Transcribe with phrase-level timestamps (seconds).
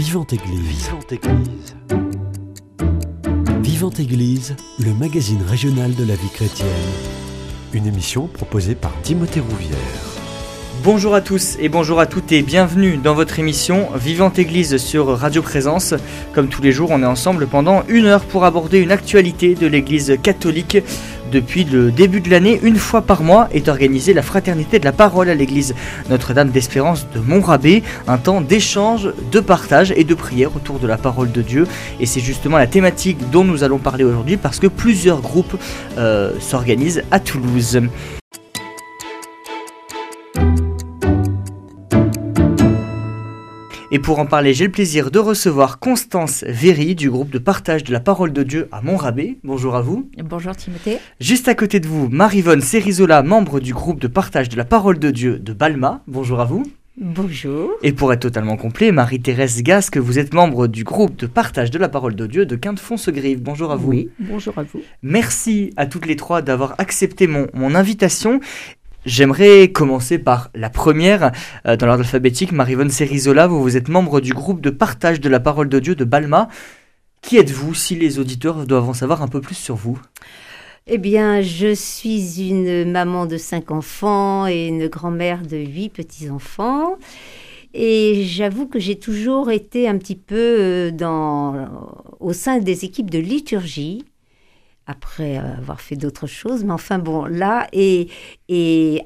[0.00, 0.88] Vivante Église.
[0.88, 1.76] Vivante Église.
[3.62, 6.66] Vivante Église, le magazine régional de la vie chrétienne.
[7.74, 9.76] Une émission proposée par Timothée Rouvière.
[10.82, 15.06] Bonjour à tous et bonjour à toutes et bienvenue dans votre émission Vivante Église sur
[15.08, 15.92] Radio Présence.
[16.32, 19.66] Comme tous les jours, on est ensemble pendant une heure pour aborder une actualité de
[19.66, 20.78] l'Église catholique.
[21.30, 24.92] Depuis le début de l'année, une fois par mois est organisée la Fraternité de la
[24.92, 25.74] Parole à l'église
[26.08, 30.96] Notre-Dame d'Espérance de Montrabé, un temps d'échange, de partage et de prière autour de la
[30.96, 31.66] parole de Dieu.
[32.00, 35.56] Et c'est justement la thématique dont nous allons parler aujourd'hui parce que plusieurs groupes
[35.98, 37.80] euh, s'organisent à Toulouse.
[43.92, 47.82] Et pour en parler, j'ai le plaisir de recevoir Constance Véry du groupe de partage
[47.82, 49.38] de la parole de Dieu à Montrabé.
[49.42, 50.08] Bonjour à vous.
[50.22, 50.98] Bonjour Timothée.
[51.18, 55.00] Juste à côté de vous, Marivonne Cerizola, membre du groupe de partage de la parole
[55.00, 56.02] de Dieu de Balma.
[56.06, 56.62] Bonjour à vous.
[56.98, 57.70] Bonjour.
[57.82, 61.78] Et pour être totalement complet, Marie-Thérèse Gasque, vous êtes membre du groupe de partage de
[61.78, 63.42] la parole de Dieu de Quinte-Fonsegrive.
[63.42, 63.88] Bonjour à vous.
[63.88, 64.82] Oui, bonjour à vous.
[65.02, 68.38] Merci à toutes les trois d'avoir accepté mon, mon invitation.
[69.06, 71.32] J'aimerais commencer par la première.
[71.66, 75.28] Euh, dans l'ordre alphabétique, Marivonne Cerizola, vous, vous êtes membre du groupe de partage de
[75.28, 76.48] la parole de Dieu de Balma.
[77.22, 79.98] Qui êtes-vous si les auditeurs doivent en savoir un peu plus sur vous?
[80.86, 86.96] Eh bien, je suis une maman de cinq enfants et une grand-mère de huit petits-enfants.
[87.72, 91.68] Et j'avoue que j'ai toujours été un petit peu euh, dans,
[92.18, 94.04] au sein des équipes de liturgie
[94.90, 96.64] après avoir fait d'autres choses.
[96.64, 98.08] Mais enfin bon, là, et,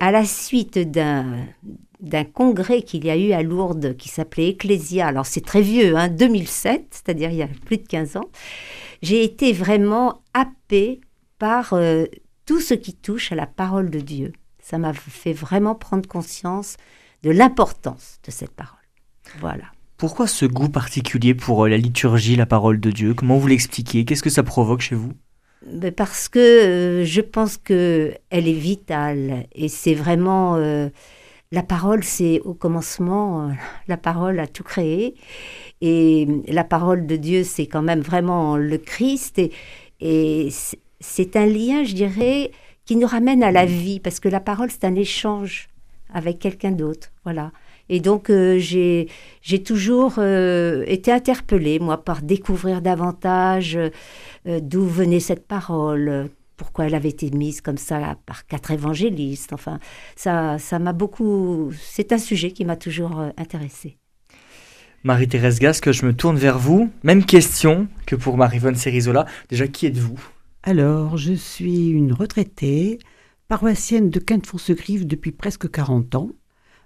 [0.00, 5.26] à la suite d'un congrès qu'il y a eu à Lourdes qui s'appelait Ecclésia, alors
[5.26, 8.30] c'est très vieux, hein, 2007, c'est-à-dire il y a plus de 15 ans,
[9.02, 11.00] j'ai été vraiment happée
[11.38, 12.04] par euh,
[12.46, 14.32] tout ce qui touche à la parole de Dieu.
[14.60, 16.76] Ça m'a fait vraiment prendre conscience
[17.22, 18.78] de l'importance de cette parole.
[19.40, 19.64] Voilà.
[19.96, 23.14] Pourquoi ce goût particulier pour euh, la liturgie, la parole de Dieu?
[23.14, 24.04] Comment vous l'expliquez?
[24.04, 25.12] Qu'est-ce que ça provoque chez vous?
[25.96, 29.46] Parce que euh, je pense que elle est vitale.
[29.54, 30.88] Et c'est vraiment euh,
[31.52, 33.52] la parole, c'est au commencement, euh,
[33.88, 35.14] la parole a tout créé.
[35.80, 39.38] Et la parole de Dieu, c'est quand même vraiment le Christ.
[39.38, 39.52] Et,
[40.00, 40.48] et
[41.00, 42.50] c'est un lien, je dirais,
[42.84, 44.00] qui nous ramène à la vie.
[44.00, 45.68] Parce que la parole, c'est un échange
[46.12, 47.50] avec quelqu'un d'autre, voilà.
[47.88, 49.08] Et donc, j'ai
[49.64, 53.78] toujours été interpellée, moi, par découvrir davantage
[54.46, 59.52] euh, d'où venait cette parole, pourquoi elle avait été mise comme ça par quatre évangélistes.
[59.52, 59.78] Enfin,
[60.16, 61.72] ça, ça m'a beaucoup.
[61.80, 63.96] C'est un sujet qui m'a toujours euh, intéressé.
[65.02, 66.90] Marie-Thérèse Gasque, je me tourne vers vous.
[67.02, 69.26] Même question que pour Marie-Vonne Cerizola.
[69.48, 70.18] Déjà, qui êtes-vous?
[70.62, 72.98] Alors, je suis une retraitée,
[73.48, 76.30] paroissienne de Quinte-Fonsegrive depuis presque 40 ans,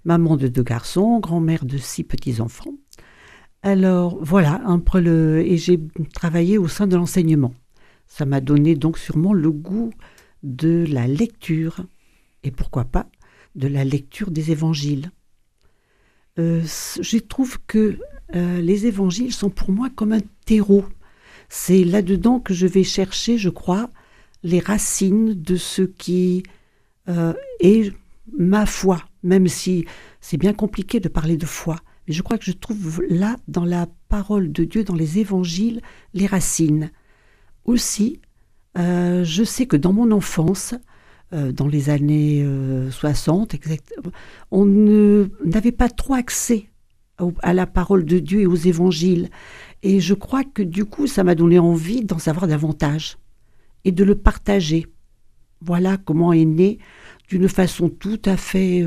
[0.04, 2.74] maman de deux garçons, grand-mère de six petits-enfants.
[3.62, 4.60] Alors voilà,
[4.94, 5.40] le...
[5.40, 5.80] et j'ai
[6.14, 7.54] travaillé au sein de l'enseignement.
[8.06, 9.90] Ça m'a donné donc sûrement le goût
[10.42, 11.84] de la lecture,
[12.44, 13.08] et pourquoi pas
[13.54, 15.10] de la lecture des évangiles.
[16.38, 16.62] Euh,
[17.00, 17.98] je trouve que
[18.34, 20.84] euh, les évangiles sont pour moi comme un terreau.
[21.48, 23.90] C'est là-dedans que je vais chercher, je crois,
[24.42, 26.44] les racines de ce qui
[27.08, 27.92] euh, est
[28.36, 29.84] ma foi, même si
[30.20, 31.76] c'est bien compliqué de parler de foi.
[32.06, 35.82] Mais je crois que je trouve là, dans la parole de Dieu, dans les évangiles,
[36.14, 36.90] les racines.
[37.64, 38.20] Aussi,
[38.78, 40.74] euh, je sais que dans mon enfance,
[41.34, 42.46] euh, dans les années
[42.90, 43.76] 60, euh,
[44.50, 44.64] on
[45.44, 46.70] n'avait pas trop accès
[47.42, 49.28] à la parole de Dieu et aux évangiles.
[49.82, 53.18] Et je crois que du coup, ça m'a donné envie d'en savoir davantage
[53.84, 54.86] et de le partager.
[55.60, 56.78] Voilà comment est né,
[57.28, 58.84] d'une façon tout à fait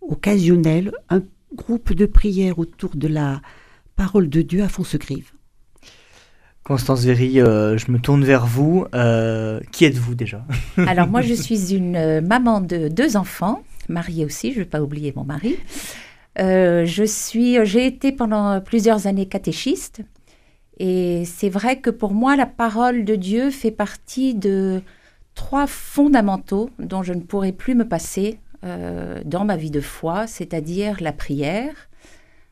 [0.00, 1.22] occasionnelle, un
[1.54, 3.40] groupe de prière autour de la
[3.96, 5.32] parole de Dieu à Fonsegrive.
[6.64, 8.86] Constance Véry, euh, je me tourne vers vous.
[8.94, 10.44] Euh, qui êtes-vous déjà?
[10.76, 14.70] Alors moi, je suis une euh, maman de deux enfants, mariée aussi, je ne vais
[14.70, 15.56] pas oublier mon mari.
[16.36, 20.02] je suis, j'ai été pendant plusieurs années catéchiste,
[20.78, 24.80] et c'est vrai que pour moi, la parole de Dieu fait partie de
[25.40, 30.26] trois fondamentaux dont je ne pourrai plus me passer euh, dans ma vie de foi,
[30.26, 31.88] c'est-à-dire la prière,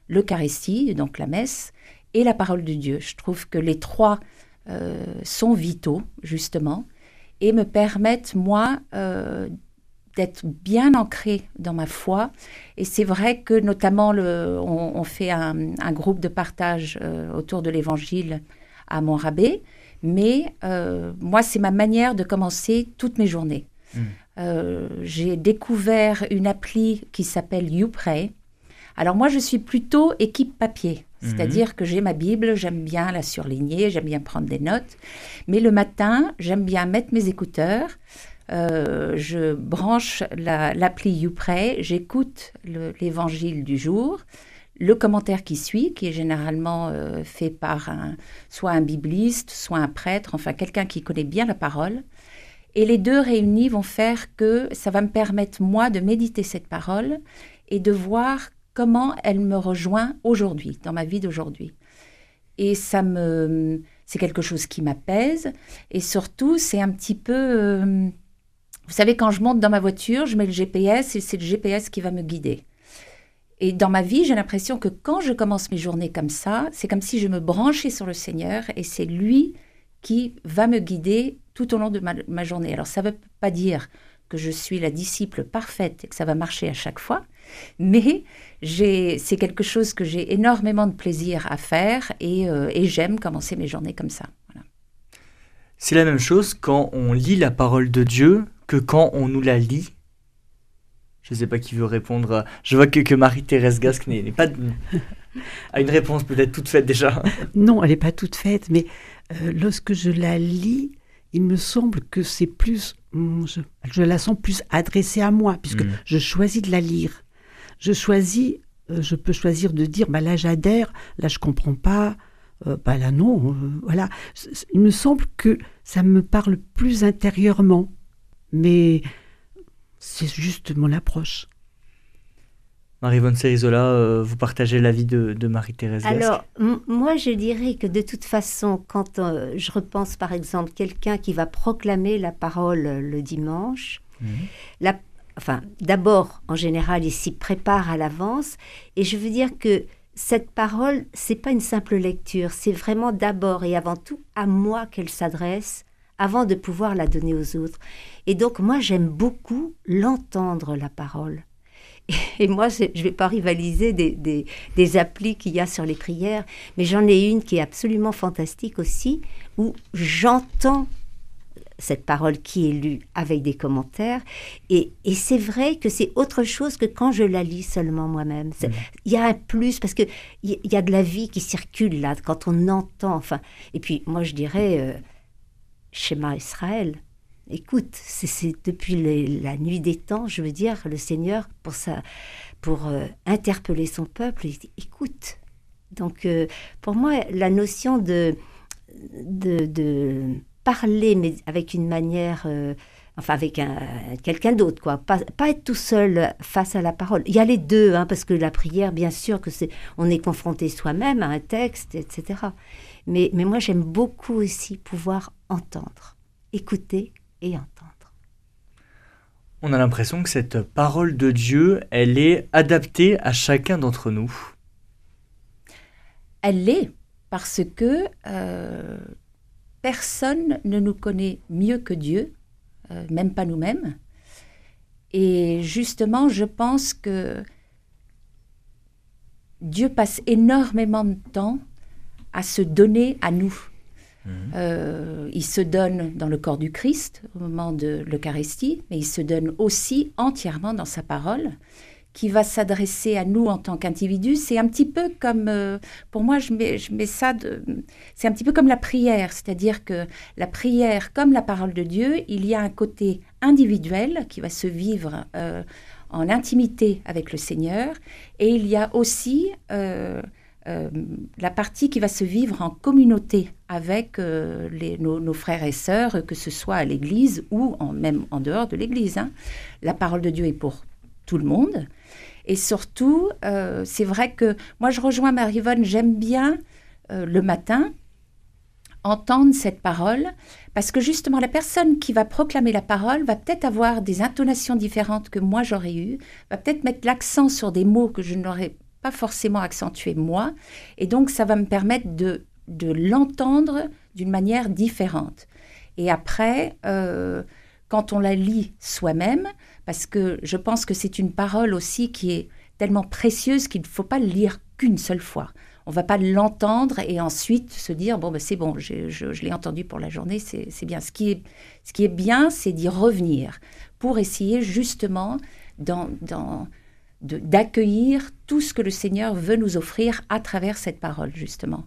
[0.09, 1.75] l'Eucharistie, donc la messe,
[2.15, 2.99] et la parole de Dieu.
[2.99, 4.21] Je trouve que les trois
[4.71, 6.87] euh, sont vitaux, justement,
[7.43, 9.51] et me permettent, moi, euh,
[10.17, 12.33] d'être bien ancrée dans ma foi.
[12.79, 16.99] Et c'est vrai que, notamment, on, fait un, groupe de partage
[17.37, 18.43] autour de l'Évangile
[18.87, 19.63] à Montrabé,
[20.03, 20.55] mais
[21.21, 23.67] moi, c'est ma manière de commencer toutes mes journées.
[23.95, 24.01] Mmh.
[24.39, 28.33] Euh, j'ai découvert une appli qui s'appelle YouPray.
[28.97, 31.05] Alors moi, je suis plutôt équipe papier.
[31.23, 31.31] Mhm.
[31.31, 34.97] C'est-à-dire que j'ai ma Bible, j'aime bien la surligner, j'aime bien prendre des notes.
[35.49, 37.91] Mais le matin, j'aime bien mettre mes écouteurs.
[38.51, 42.53] Euh, je branche l'appli YouPray, j'écoute
[43.01, 44.21] l'évangile du jour,
[44.79, 48.17] le commentaire qui suit, qui est généralement euh, fait par un,
[48.49, 52.05] soit un bibliste, soit un prêtre, enfin quelqu'un qui connaît bien la parole.
[52.75, 56.69] Et les deux réunis vont faire que ça va me permettre, moi, de méditer cette
[56.69, 57.19] parole
[57.69, 61.75] et de voir comment elle me rejoint aujourd'hui, dans ma vie d'aujourd'hui.
[62.57, 65.53] Et ça me, c'est quelque chose qui m'apaise.
[65.91, 68.09] Et surtout, c'est un petit peu, euh,
[68.87, 71.45] vous savez, quand je monte dans ma voiture, je mets le GPS et c'est le
[71.45, 72.65] GPS qui va me guider.
[73.61, 76.87] Et dans ma vie, j'ai l'impression que quand je commence mes journées comme ça, c'est
[76.87, 79.55] comme si je me branchais sur le Seigneur et c'est lui
[80.01, 82.73] qui va me guider tout au long de ma, journée.
[82.73, 83.89] Alors ça ne veut pas dire
[84.29, 87.25] que je suis la disciple parfaite et que ça va marcher à chaque fois,
[87.79, 88.23] mais
[88.63, 93.67] c'est quelque chose que j'ai énormément de plaisir à faire et, euh, j'aime commencer mes
[93.67, 94.27] journées comme ça.
[95.79, 99.41] C'est la même chose quand on lit la parole de Dieu que quand on nous
[99.41, 99.95] la lit.
[101.23, 102.45] Je ne sais pas qui veut répondre.
[102.63, 104.47] Je vois que, que Marie-Thérèse Gasque n'est pas
[105.73, 107.23] a une réponse peut-être toute faite déjà.
[107.55, 108.87] Non, elle n'est pas toute faite, mais
[109.33, 110.93] euh, lorsque je la lis,
[111.33, 113.45] il me semble que c'est plus, hmm,
[113.85, 115.91] je, la sens plus adressée à moi, puisque hmm.
[116.05, 117.25] je choisis de la lire
[117.79, 118.57] je choisis,
[118.91, 122.17] euh, je peux choisir de dire, bah là j'adhère, là je comprends pas,
[122.67, 124.09] euh, bah là non, voilà.
[124.73, 127.93] Il me semble que ça me parle plus intérieurement,
[128.53, 129.03] mais
[129.99, 131.47] c'est juste mon approche.
[133.01, 136.45] Marie-Vonne Cerizola, vous partagez l'avis de, de Marie-Thérèse Alors,
[136.89, 139.21] moi, je dirais que de toute façon, quand
[139.57, 144.27] je repense par exemple quelqu'un qui va proclamer la parole le dimanche, mmh.
[144.81, 144.99] la,
[145.37, 148.57] enfin, d'abord, en général, il s'y prépare à l'avance.
[148.97, 149.85] Et je veux dire que
[150.15, 154.87] cette parole, c'est pas une simple lecture, c'est vraiment d'abord et avant tout à moi
[154.87, 155.85] qu'elle s'adresse
[156.19, 157.79] avant de pouvoir la donner aux autres.
[158.27, 161.45] Et donc, moi, j'aime beaucoup l'entendre, la parole.
[162.39, 165.85] Et moi, je ne vais pas rivaliser des, des, des applis qu'il y a sur
[165.85, 166.45] les prières,
[166.77, 169.21] mais j'en ai une qui est absolument fantastique aussi,
[169.57, 170.87] où j'entends
[171.79, 174.21] cette parole qui est lue avec des commentaires.
[174.69, 178.49] Et, c'est vrai que c'est autre chose que quand je la lis seulement moi-même.
[178.49, 178.67] Mm.
[179.05, 180.09] Il y a un plus parce qu'il
[180.43, 183.15] y, y a de la vie qui circule là, quand on entend.
[183.15, 183.41] Enfin,
[183.75, 184.93] et puis moi je dirais, euh,
[185.93, 186.97] schéma Israël.
[187.51, 192.03] Écoute, c'est depuis la nuit des temps, je veux dire, le Seigneur, pour, ça,
[192.61, 194.47] pour euh, interpeller son peuple,
[194.77, 195.39] écoute.
[195.93, 196.47] Donc, euh,
[196.83, 198.35] pour moi, la notion de,
[199.23, 202.75] de, de parler, mais avec une manière, euh,
[203.17, 203.79] enfin avec un,
[204.23, 204.99] quelqu'un d'autre, quoi.
[204.99, 207.23] Pas, pas, être tout seul face à la parole.
[207.25, 210.11] Il y a les deux, hein, parce que la prière, bien sûr, que c'est, on
[210.11, 212.37] est confronté soi-même à un texte, etc.
[213.09, 216.19] Mais, mais moi, j'aime beaucoup aussi pouvoir entendre,
[216.53, 218.13] écouter et entendre.
[219.63, 224.31] On a l'impression que cette parole de Dieu, elle est adaptée à chacun d'entre nous.
[226.43, 226.93] Elle l'est,
[227.31, 228.99] parce que euh,
[229.81, 232.35] personne ne nous connaît mieux que Dieu,
[232.91, 233.97] euh, même pas nous-mêmes.
[235.15, 237.43] Et justement, je pense que
[239.63, 241.59] Dieu passe énormément de temps
[242.33, 243.55] à se donner à nous.
[244.25, 244.31] Mmh.
[244.55, 249.07] Euh, il se donne dans le corps du Christ au moment de l'Eucharistie, mais il
[249.07, 251.53] se donne aussi entièrement dans sa parole
[252.19, 255.79] qui va s'adresser à nous en tant qu'individus, c'est un petit peu comme, euh,
[256.11, 257.33] pour moi, je mets, je mets ça,
[258.17, 260.05] c'est un petit peu comme la prière, c'est-à-dire que
[260.37, 264.49] la prière, comme la parole de Dieu, il y a un côté individuel qui va
[264.49, 265.63] se vivre euh,
[266.11, 267.95] en intimité avec le Seigneur,
[268.41, 270.21] et il y a aussi euh,
[271.39, 276.35] la partie qui va se vivre en communauté avec les, nos, frères et sœurs, que
[276.35, 279.19] ce soit à l'Église ou même en dehors de l'Église.
[279.19, 279.31] Hein.
[279.83, 280.85] La parole de Dieu est pour
[281.29, 281.87] tout le monde.
[282.47, 286.59] Et surtout, euh, c'est vrai que moi, je rejoins Marie-Yvonne, j'aime bien
[287.13, 287.93] euh, le matin
[289.05, 290.27] entendre cette parole,
[290.75, 294.77] parce que justement, la personne qui va proclamer la parole va peut-être avoir des intonations
[294.77, 296.19] différentes que moi j'aurais eues,
[296.51, 300.53] va peut-être mettre l'accent sur des mots que je n'aurais pas forcément accentués moi,
[300.99, 305.47] et donc ça va me permettre de, de l'entendre d'une manière différente.
[305.97, 307.43] Et après, euh,
[307.89, 309.49] quand on la lit soi-même,
[309.87, 313.87] parce que je pense que c'est une parole aussi qui est tellement précieuse qu'il ne
[313.87, 315.51] faut pas le lire qu'une seule fois.
[315.87, 319.53] On va pas l'entendre et ensuite se dire bon ben c'est bon, je, je, l'ai
[319.53, 321.01] entendu pour la journée, c'est bien.
[321.01, 321.43] Ce qui est,
[321.83, 323.59] ce qui est bien, c'est d'y revenir
[323.99, 325.39] pour essayer justement
[325.79, 326.69] dans, dans,
[327.21, 331.85] d'accueillir tout ce que le Seigneur veut nous offrir à travers cette parole, justement.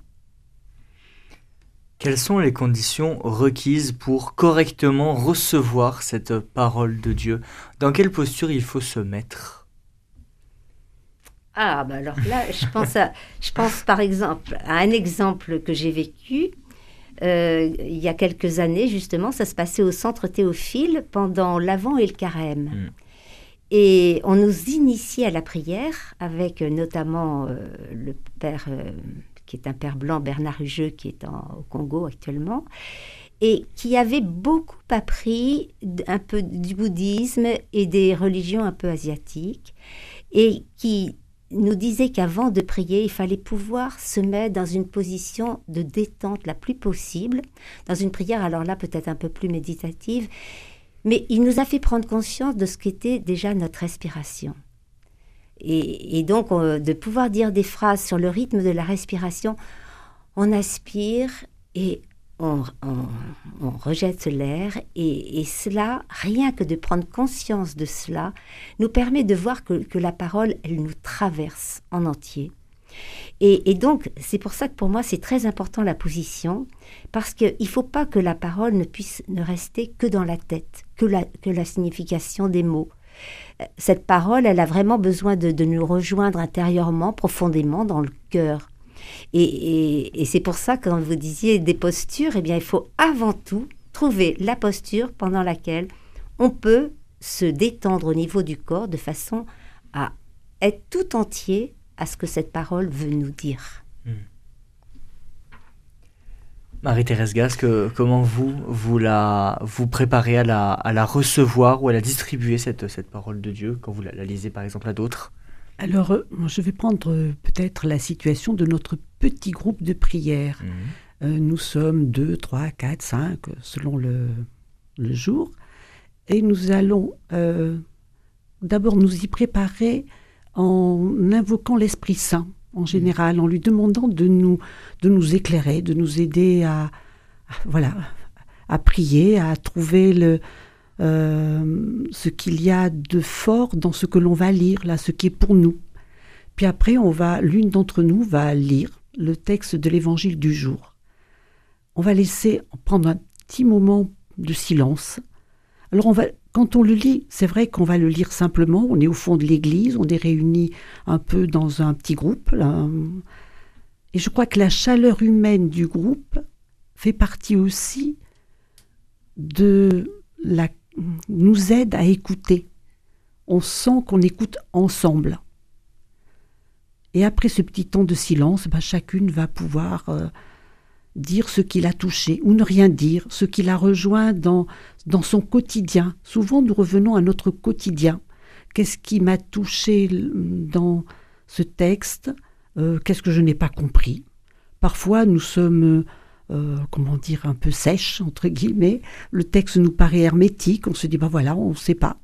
[1.99, 7.41] Quelles sont les conditions requises pour correctement recevoir cette parole de Dieu?
[7.79, 9.67] Dans quelle posture il faut se mettre?
[11.53, 15.73] Ah, bah alors là, je pense, à, je pense par exemple à un exemple que
[15.73, 16.51] j'ai vécu.
[17.21, 21.97] Euh, il y a quelques années, justement, ça se passait au centre Théophile pendant l'Avent
[21.97, 22.63] et le Carême.
[22.63, 22.89] Mm.
[23.71, 28.91] Et on nous initiait à la prière avec euh, notamment euh, le père euh,
[29.45, 32.65] qui est un père blanc, Bernard Hugeux, qui est au Congo actuellement,
[33.41, 35.73] et qui avait beaucoup appris
[36.07, 39.73] un peu du bouddhisme et des religions un peu asiatiques,
[40.31, 41.17] et qui
[41.49, 46.47] nous disait qu'avant de prier, il fallait pouvoir se mettre dans une position de détente
[46.47, 47.41] la plus possible,
[47.87, 50.29] dans une prière, alors là peut-être un peu plus méditative,
[51.03, 54.55] mais il nous a fait prendre conscience de ce qu'était déjà notre respiration.
[55.63, 59.55] Et, donc, euh, de pouvoir dire des phrases sur le rythme de la respiration,
[60.35, 61.29] on aspire
[61.75, 62.01] et
[62.39, 63.07] on, on-
[63.61, 64.79] on rejette l'air.
[64.95, 68.33] Et, et cela, rien que de prendre conscience de cela,
[68.79, 72.51] nous permet de voir que, que la parole, elle nous traverse en entier.
[73.43, 76.67] Et, donc, c'est pour ça que pour moi, c'est très important la position,
[77.11, 80.37] parce qu'il ne faut pas que la parole ne puisse ne rester que dans la
[80.37, 82.89] tête, que la, que la signification des mots.
[83.61, 88.69] Euh, Cette parole, elle a vraiment besoin de, nous rejoindre intérieurement, profondément dans le cœur.
[89.33, 92.89] Et, et- et c'est pour ça, quand vous disiez des postures, eh bien, il faut
[92.99, 95.87] avant tout trouver la posture pendant laquelle
[96.37, 99.47] on peut se détendre au niveau du corps de façon
[99.93, 100.11] à
[100.61, 103.83] être tout entier à ce que cette parole veut nous dire.
[106.83, 111.93] Marie-Thérèse Gasque, comment vous, vous la, vous préparez à la, à la recevoir ou à
[111.93, 114.93] la distribuer, cette, cette parole de Dieu, quand vous la, la lisez par exemple à
[114.93, 115.31] d'autres?
[115.77, 120.63] Alors, euh, je vais prendre euh, peut-être la situation de notre petit groupe de prière.
[121.21, 124.29] Euh, nous sommes 2, 3, 4, 5, selon le,
[124.97, 125.51] le jour.
[126.29, 127.77] Et nous allons euh,
[128.63, 130.05] d'abord nous y préparer
[130.55, 134.59] en invoquant l'Esprit Saint, en général, en lui demandant de nous,
[135.01, 136.91] de nous éclairer, de nous aider à,
[137.65, 137.93] voilà,
[138.67, 140.39] à prier, à trouver le,
[140.99, 145.11] euh, ce qu'il y a de fort dans ce que l'on va lire, là, ce
[145.11, 145.77] qui est pour nous.
[146.55, 150.95] Puis après, on va, l'une d'entre nous va lire le texte de l'évangile du jour.
[151.95, 155.19] On va laisser prendre un petit moment de silence.
[155.91, 158.85] Alors on va, quand on le lit, c'est vrai qu'on va le lire simplement.
[158.89, 160.71] On est au fond de l'église, on est réunis
[161.05, 162.53] un peu dans un petit groupe.
[164.13, 166.39] Et je crois que la chaleur humaine du groupe
[166.95, 168.17] fait partie aussi
[169.37, 170.11] de
[170.43, 170.67] la,
[171.29, 172.67] nous aide à écouter.
[173.47, 175.39] On sent qu'on écoute ensemble.
[177.13, 180.27] Et après ce petit temps de silence, ben, chacune va pouvoir euh,
[181.15, 184.67] dire ce qui l'a touché ou ne rien dire, ce qui l'a rejoint dans,
[185.05, 186.15] dans son quotidien.
[186.23, 188.21] Souvent, nous revenons à notre quotidien.
[188.73, 191.03] Qu'est-ce qui m'a touché dans
[191.47, 192.33] ce texte?
[192.77, 194.23] Euh, Qu'est-ce que je n'ai pas compris?
[194.79, 196.05] Parfois, nous sommes,
[196.49, 199.01] euh, comment dire, un peu sèches, entre guillemets.
[199.31, 200.87] Le texte nous paraît hermétique.
[200.87, 202.21] On se dit, ben voilà, on ne sait pas.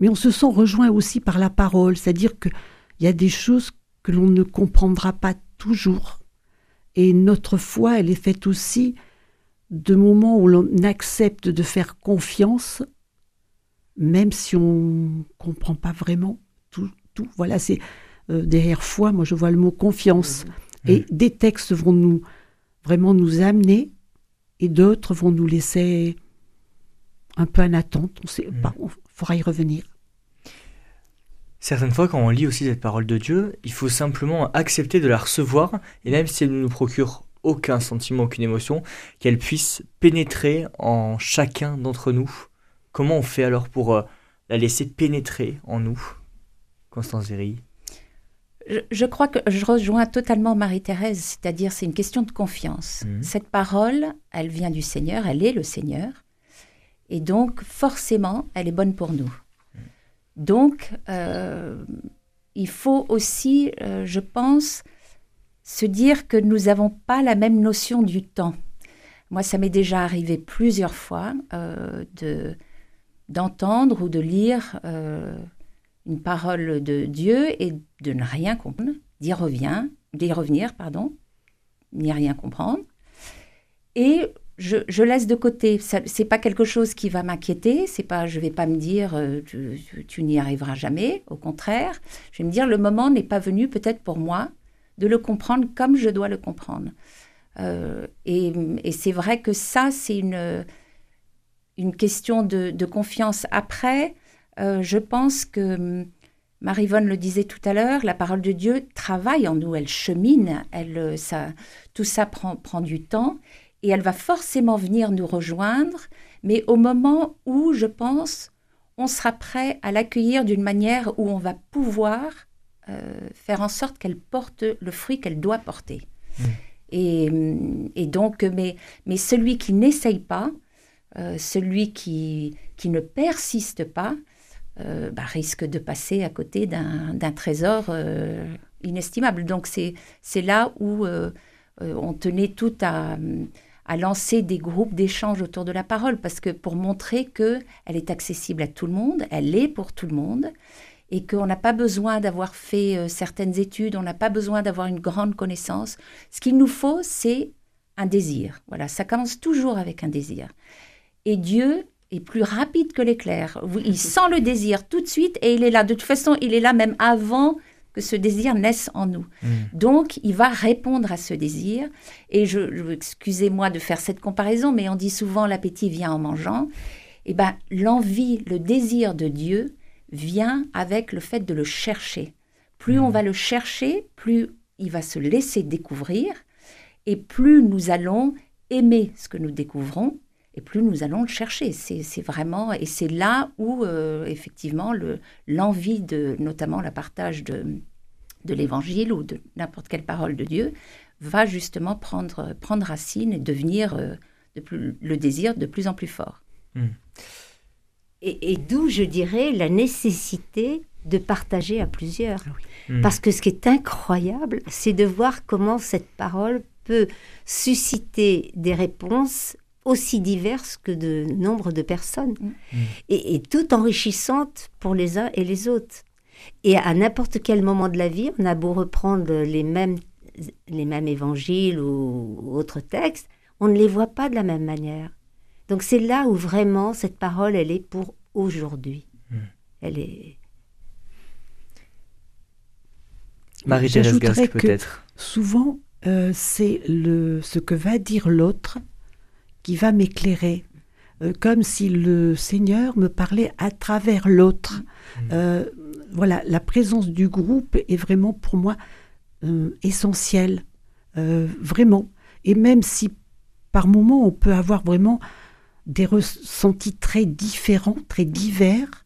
[0.00, 1.96] Mais on se sent rejoint aussi par la parole.
[1.96, 2.52] C'est-à-dire qu'il
[3.00, 3.70] y a des choses
[4.02, 6.18] que l'on ne comprendra pas toujours.
[6.96, 8.94] Et notre foi, elle est faite aussi
[9.70, 12.82] de moments où l'on accepte de faire confiance,
[13.96, 14.74] même si on
[15.18, 16.38] ne comprend pas vraiment
[16.70, 16.90] tout.
[17.14, 17.26] tout.
[17.36, 17.78] Voilà, c'est
[18.30, 20.44] euh, derrière foi, moi je vois le mot confiance.
[20.86, 22.20] Et des textes vont nous
[22.84, 23.90] vraiment nous amener,
[24.60, 26.16] et d'autres vont nous laisser
[27.36, 28.20] un peu en attente.
[28.22, 28.60] On sait Mhm.
[28.60, 29.84] pas, il faudra y revenir.
[31.64, 35.08] Certaines fois, quand on lit aussi cette parole de Dieu, il faut simplement accepter de
[35.08, 38.82] la recevoir, et même si elle ne nous procure aucun sentiment, aucune émotion,
[39.18, 42.30] qu'elle puisse pénétrer en chacun d'entre nous.
[42.92, 44.02] Comment on fait alors pour euh,
[44.50, 45.98] la laisser pénétrer en nous
[46.90, 47.60] Constance Zéry?
[48.68, 53.04] Je, je crois que je rejoins totalement Marie-Thérèse, c'est-à-dire c'est une question de confiance.
[53.06, 53.22] Mhm.
[53.22, 56.12] Cette parole, elle vient du Seigneur, elle est le Seigneur,
[57.08, 59.34] et donc forcément, elle est bonne pour nous.
[60.36, 61.84] Donc, euh,
[62.54, 64.82] il faut aussi, euh, je pense,
[65.62, 68.54] se dire que nous n'avons pas la même notion du temps.
[69.30, 72.56] Moi, ça m'est déjà arrivé plusieurs fois euh, de
[73.30, 77.72] d'entendre ou de lire une parole de Dieu et
[78.02, 81.16] de ne rien comprendre, d'y revient, d'y revenir, pardon,
[81.94, 82.82] n'y rien comprendre.
[83.94, 84.26] Et
[84.56, 85.78] je, laisse de côté.
[85.78, 87.86] C'est pas quelque chose qui va m'inquiéter.
[87.86, 91.24] C'est pas, je vais pas me dire euh, tu, n'y arriveras jamais.
[91.26, 92.00] Au contraire,
[92.32, 94.50] je vais me dire le moment n'est pas venu peut-être pour moi
[94.98, 96.90] de le comprendre comme je dois le comprendre.
[97.58, 98.52] Euh, et,
[98.92, 100.64] c'est vrai que ça, c'est une,
[101.76, 103.46] une question de, confiance.
[103.50, 104.14] Après,
[104.60, 106.06] euh, je pense que
[106.60, 110.64] Marie-Vonne le disait tout à l'heure, la parole de Dieu travaille en nous, elle chemine,
[110.70, 111.48] elle, ça,
[111.92, 113.38] tout ça prend, prend du temps
[113.84, 116.00] et elle va forcément venir nous rejoindre,
[116.42, 118.50] mais au moment où, je pense,
[118.96, 122.32] on sera prêt à l'accueillir d'une manière où on va pouvoir
[122.88, 126.00] euh, faire en sorte qu'elle porte le fruit qu'elle doit porter.
[126.38, 126.44] Mmh.
[126.92, 130.50] Et, donc, mais, mais celui qui n'essaye pas,
[131.18, 134.16] euh, celui qui, qui ne persiste pas,
[134.80, 137.94] euh, bah, risque de passer à côté d'un trésor
[138.82, 139.44] inestimable.
[139.44, 141.04] Donc c'est là où
[141.80, 143.18] on tenait tout à,
[143.86, 147.96] à lancer des groupes d'échange autour de la parole parce que pour montrer que elle
[147.96, 150.52] est accessible à tout le monde, elle est pour tout le monde
[151.10, 154.86] et qu'on n'a pas besoin d'avoir fait euh, certaines études, on n'a pas besoin d'avoir
[154.86, 155.96] une grande connaissance.
[156.30, 157.52] Ce qu'il nous faut, c'est
[157.96, 158.62] un désir.
[158.68, 160.48] Voilà, ça commence toujours avec un désir.
[161.24, 163.62] Et Dieu est plus rapide que l'éclair.
[163.84, 165.84] Il sent le désir tout de suite et il est là.
[165.84, 167.56] De toute façon, il est là même avant
[167.94, 169.26] que ce désir naisse en nous.
[169.42, 169.48] Mm.
[169.72, 171.88] Donc, il va répondre à ce désir.
[172.28, 176.68] Et je, excusez-moi de faire cette comparaison, mais on dit souvent l'appétit vient en mangeant.
[177.24, 179.76] Eh ben, l'envie, le désir de Dieu
[180.12, 182.34] vient avec le fait de le chercher.
[182.78, 183.12] Plus on mm.
[183.12, 184.48] va le chercher, plus
[184.78, 186.32] il va se laisser découvrir,
[187.06, 188.34] et plus nous allons
[188.70, 190.18] aimer ce que nous découvrons,
[190.54, 191.72] et plus nous allons le chercher.
[191.72, 194.92] C'est vraiment, et c'est là où euh, effectivement
[195.46, 197.80] l'envie de, notamment le partage de,
[198.44, 200.72] de l'évangile ou de n'importe quelle parole de Dieu,
[201.20, 204.14] va justement prendre, prendre racine et devenir euh,
[204.54, 206.42] de plus, le désir de plus en plus fort.
[206.74, 206.88] Hmm.
[208.26, 212.42] Et, d'où, je dirais, la nécessité de partager à plusieurs.
[212.48, 213.00] Ah hmm.
[213.02, 217.06] Parce que ce qui est incroyable, c'est de voir comment cette parole peut
[217.44, 222.78] susciter des réponses aussi diverses que de nombre de personnes, mm.
[223.10, 226.02] et, tout enrichissante pour les uns et les autres.
[226.62, 229.96] Et à n'importe quel moment de la vie, on a beau reprendre les mêmes,
[230.68, 233.28] les mêmes évangiles ou, autres textes,
[233.60, 235.10] on ne les voit pas de la même manière.
[235.68, 239.06] Donc c'est là où vraiment cette parole, elle est pour aujourd'hui.
[239.30, 239.36] Mm.
[239.82, 240.38] Elle est...
[243.66, 245.04] Marie-Thérèse peut-être.
[245.16, 248.78] Souvent, euh, c'est le, ce que va dire l'autre
[249.64, 250.64] qui va m'éclairer,
[251.22, 254.82] euh, comme si le Seigneur me parlait à travers l'autre.
[255.16, 255.28] Mm.
[255.32, 255.64] Euh,
[256.12, 258.76] voilà, la présence du groupe est vraiment pour moi
[259.42, 260.62] euh, essentielle,
[261.16, 262.10] vraiment.
[262.44, 263.08] Et même si
[263.70, 265.20] par moments on peut avoir vraiment
[265.86, 269.04] des ressentis très différents, très divers,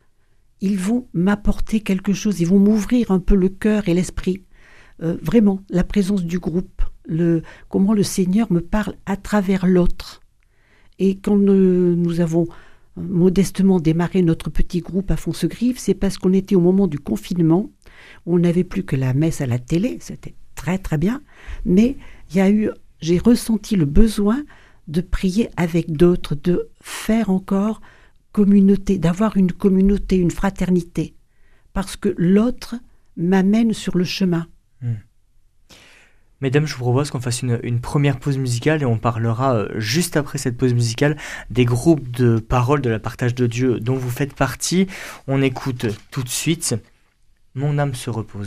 [0.62, 4.42] ils vont m'apporter quelque chose, ils vont m'ouvrir un peu le cœur et l'esprit.
[5.00, 10.22] vraiment, la présence du groupe, le, comment le Seigneur me parle à travers l'autre.
[10.98, 12.46] Et quand nous, avons
[12.96, 17.70] modestement démarré notre petit groupe à Foncegrive, c'est parce qu'on était au moment du confinement,
[18.26, 21.22] on n'avait plus que la messe à la télé, c'était très très bien,
[21.64, 21.96] mais
[22.30, 24.42] il y a eu, j'ai ressenti le besoin
[24.88, 27.80] de prier avec d'autres, de faire encore
[28.32, 31.14] communauté, d'avoir une communauté, une fraternité,
[31.72, 32.76] parce que l'autre
[33.16, 34.46] m'amène sur le chemin.
[36.40, 40.16] Mesdames, je vous propose qu'on fasse une, première pause musicale et on parlera euh, juste
[40.16, 41.16] après cette pause musicale
[41.50, 44.86] des groupes de paroles de la partage de Dieu dont vous faites partie.
[45.26, 46.76] On écoute tout de suite
[47.54, 48.46] Mon âme se repose.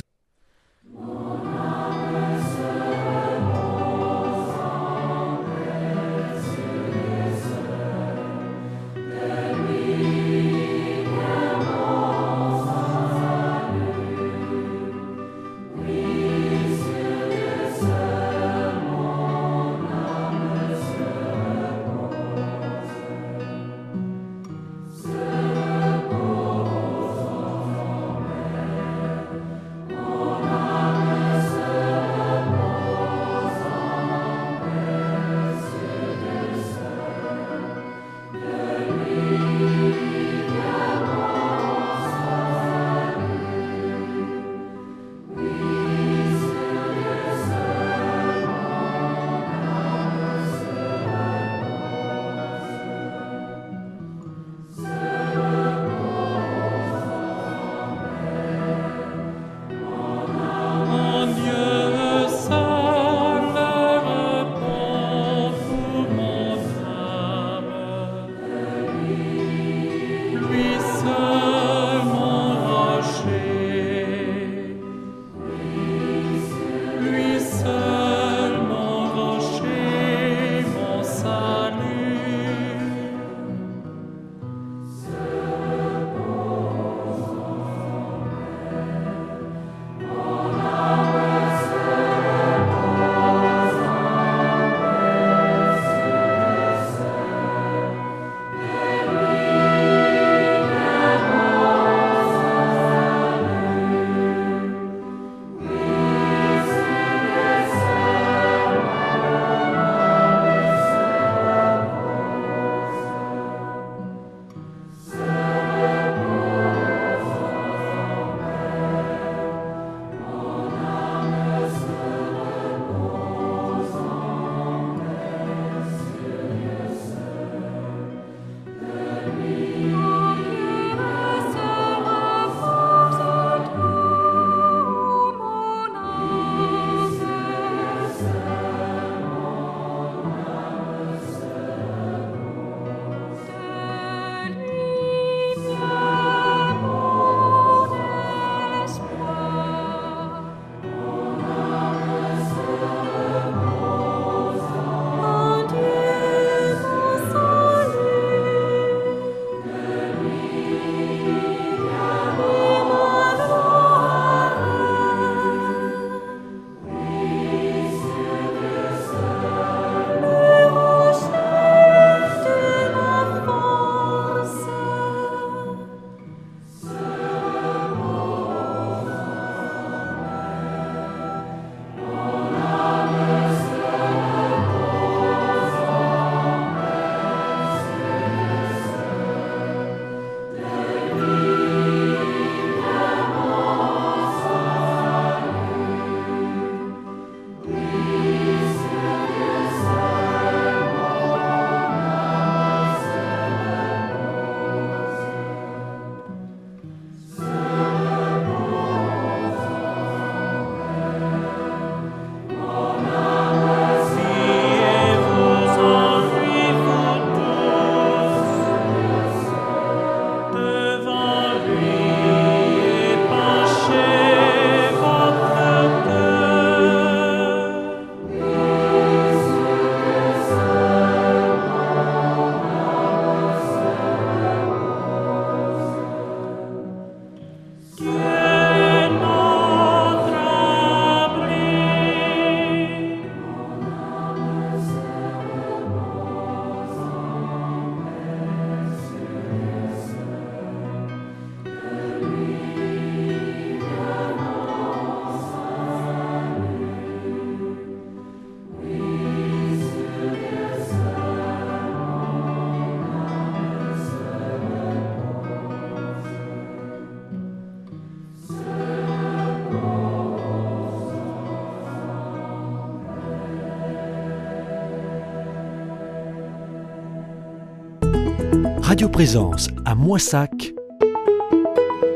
[279.22, 280.74] Présence à Moissac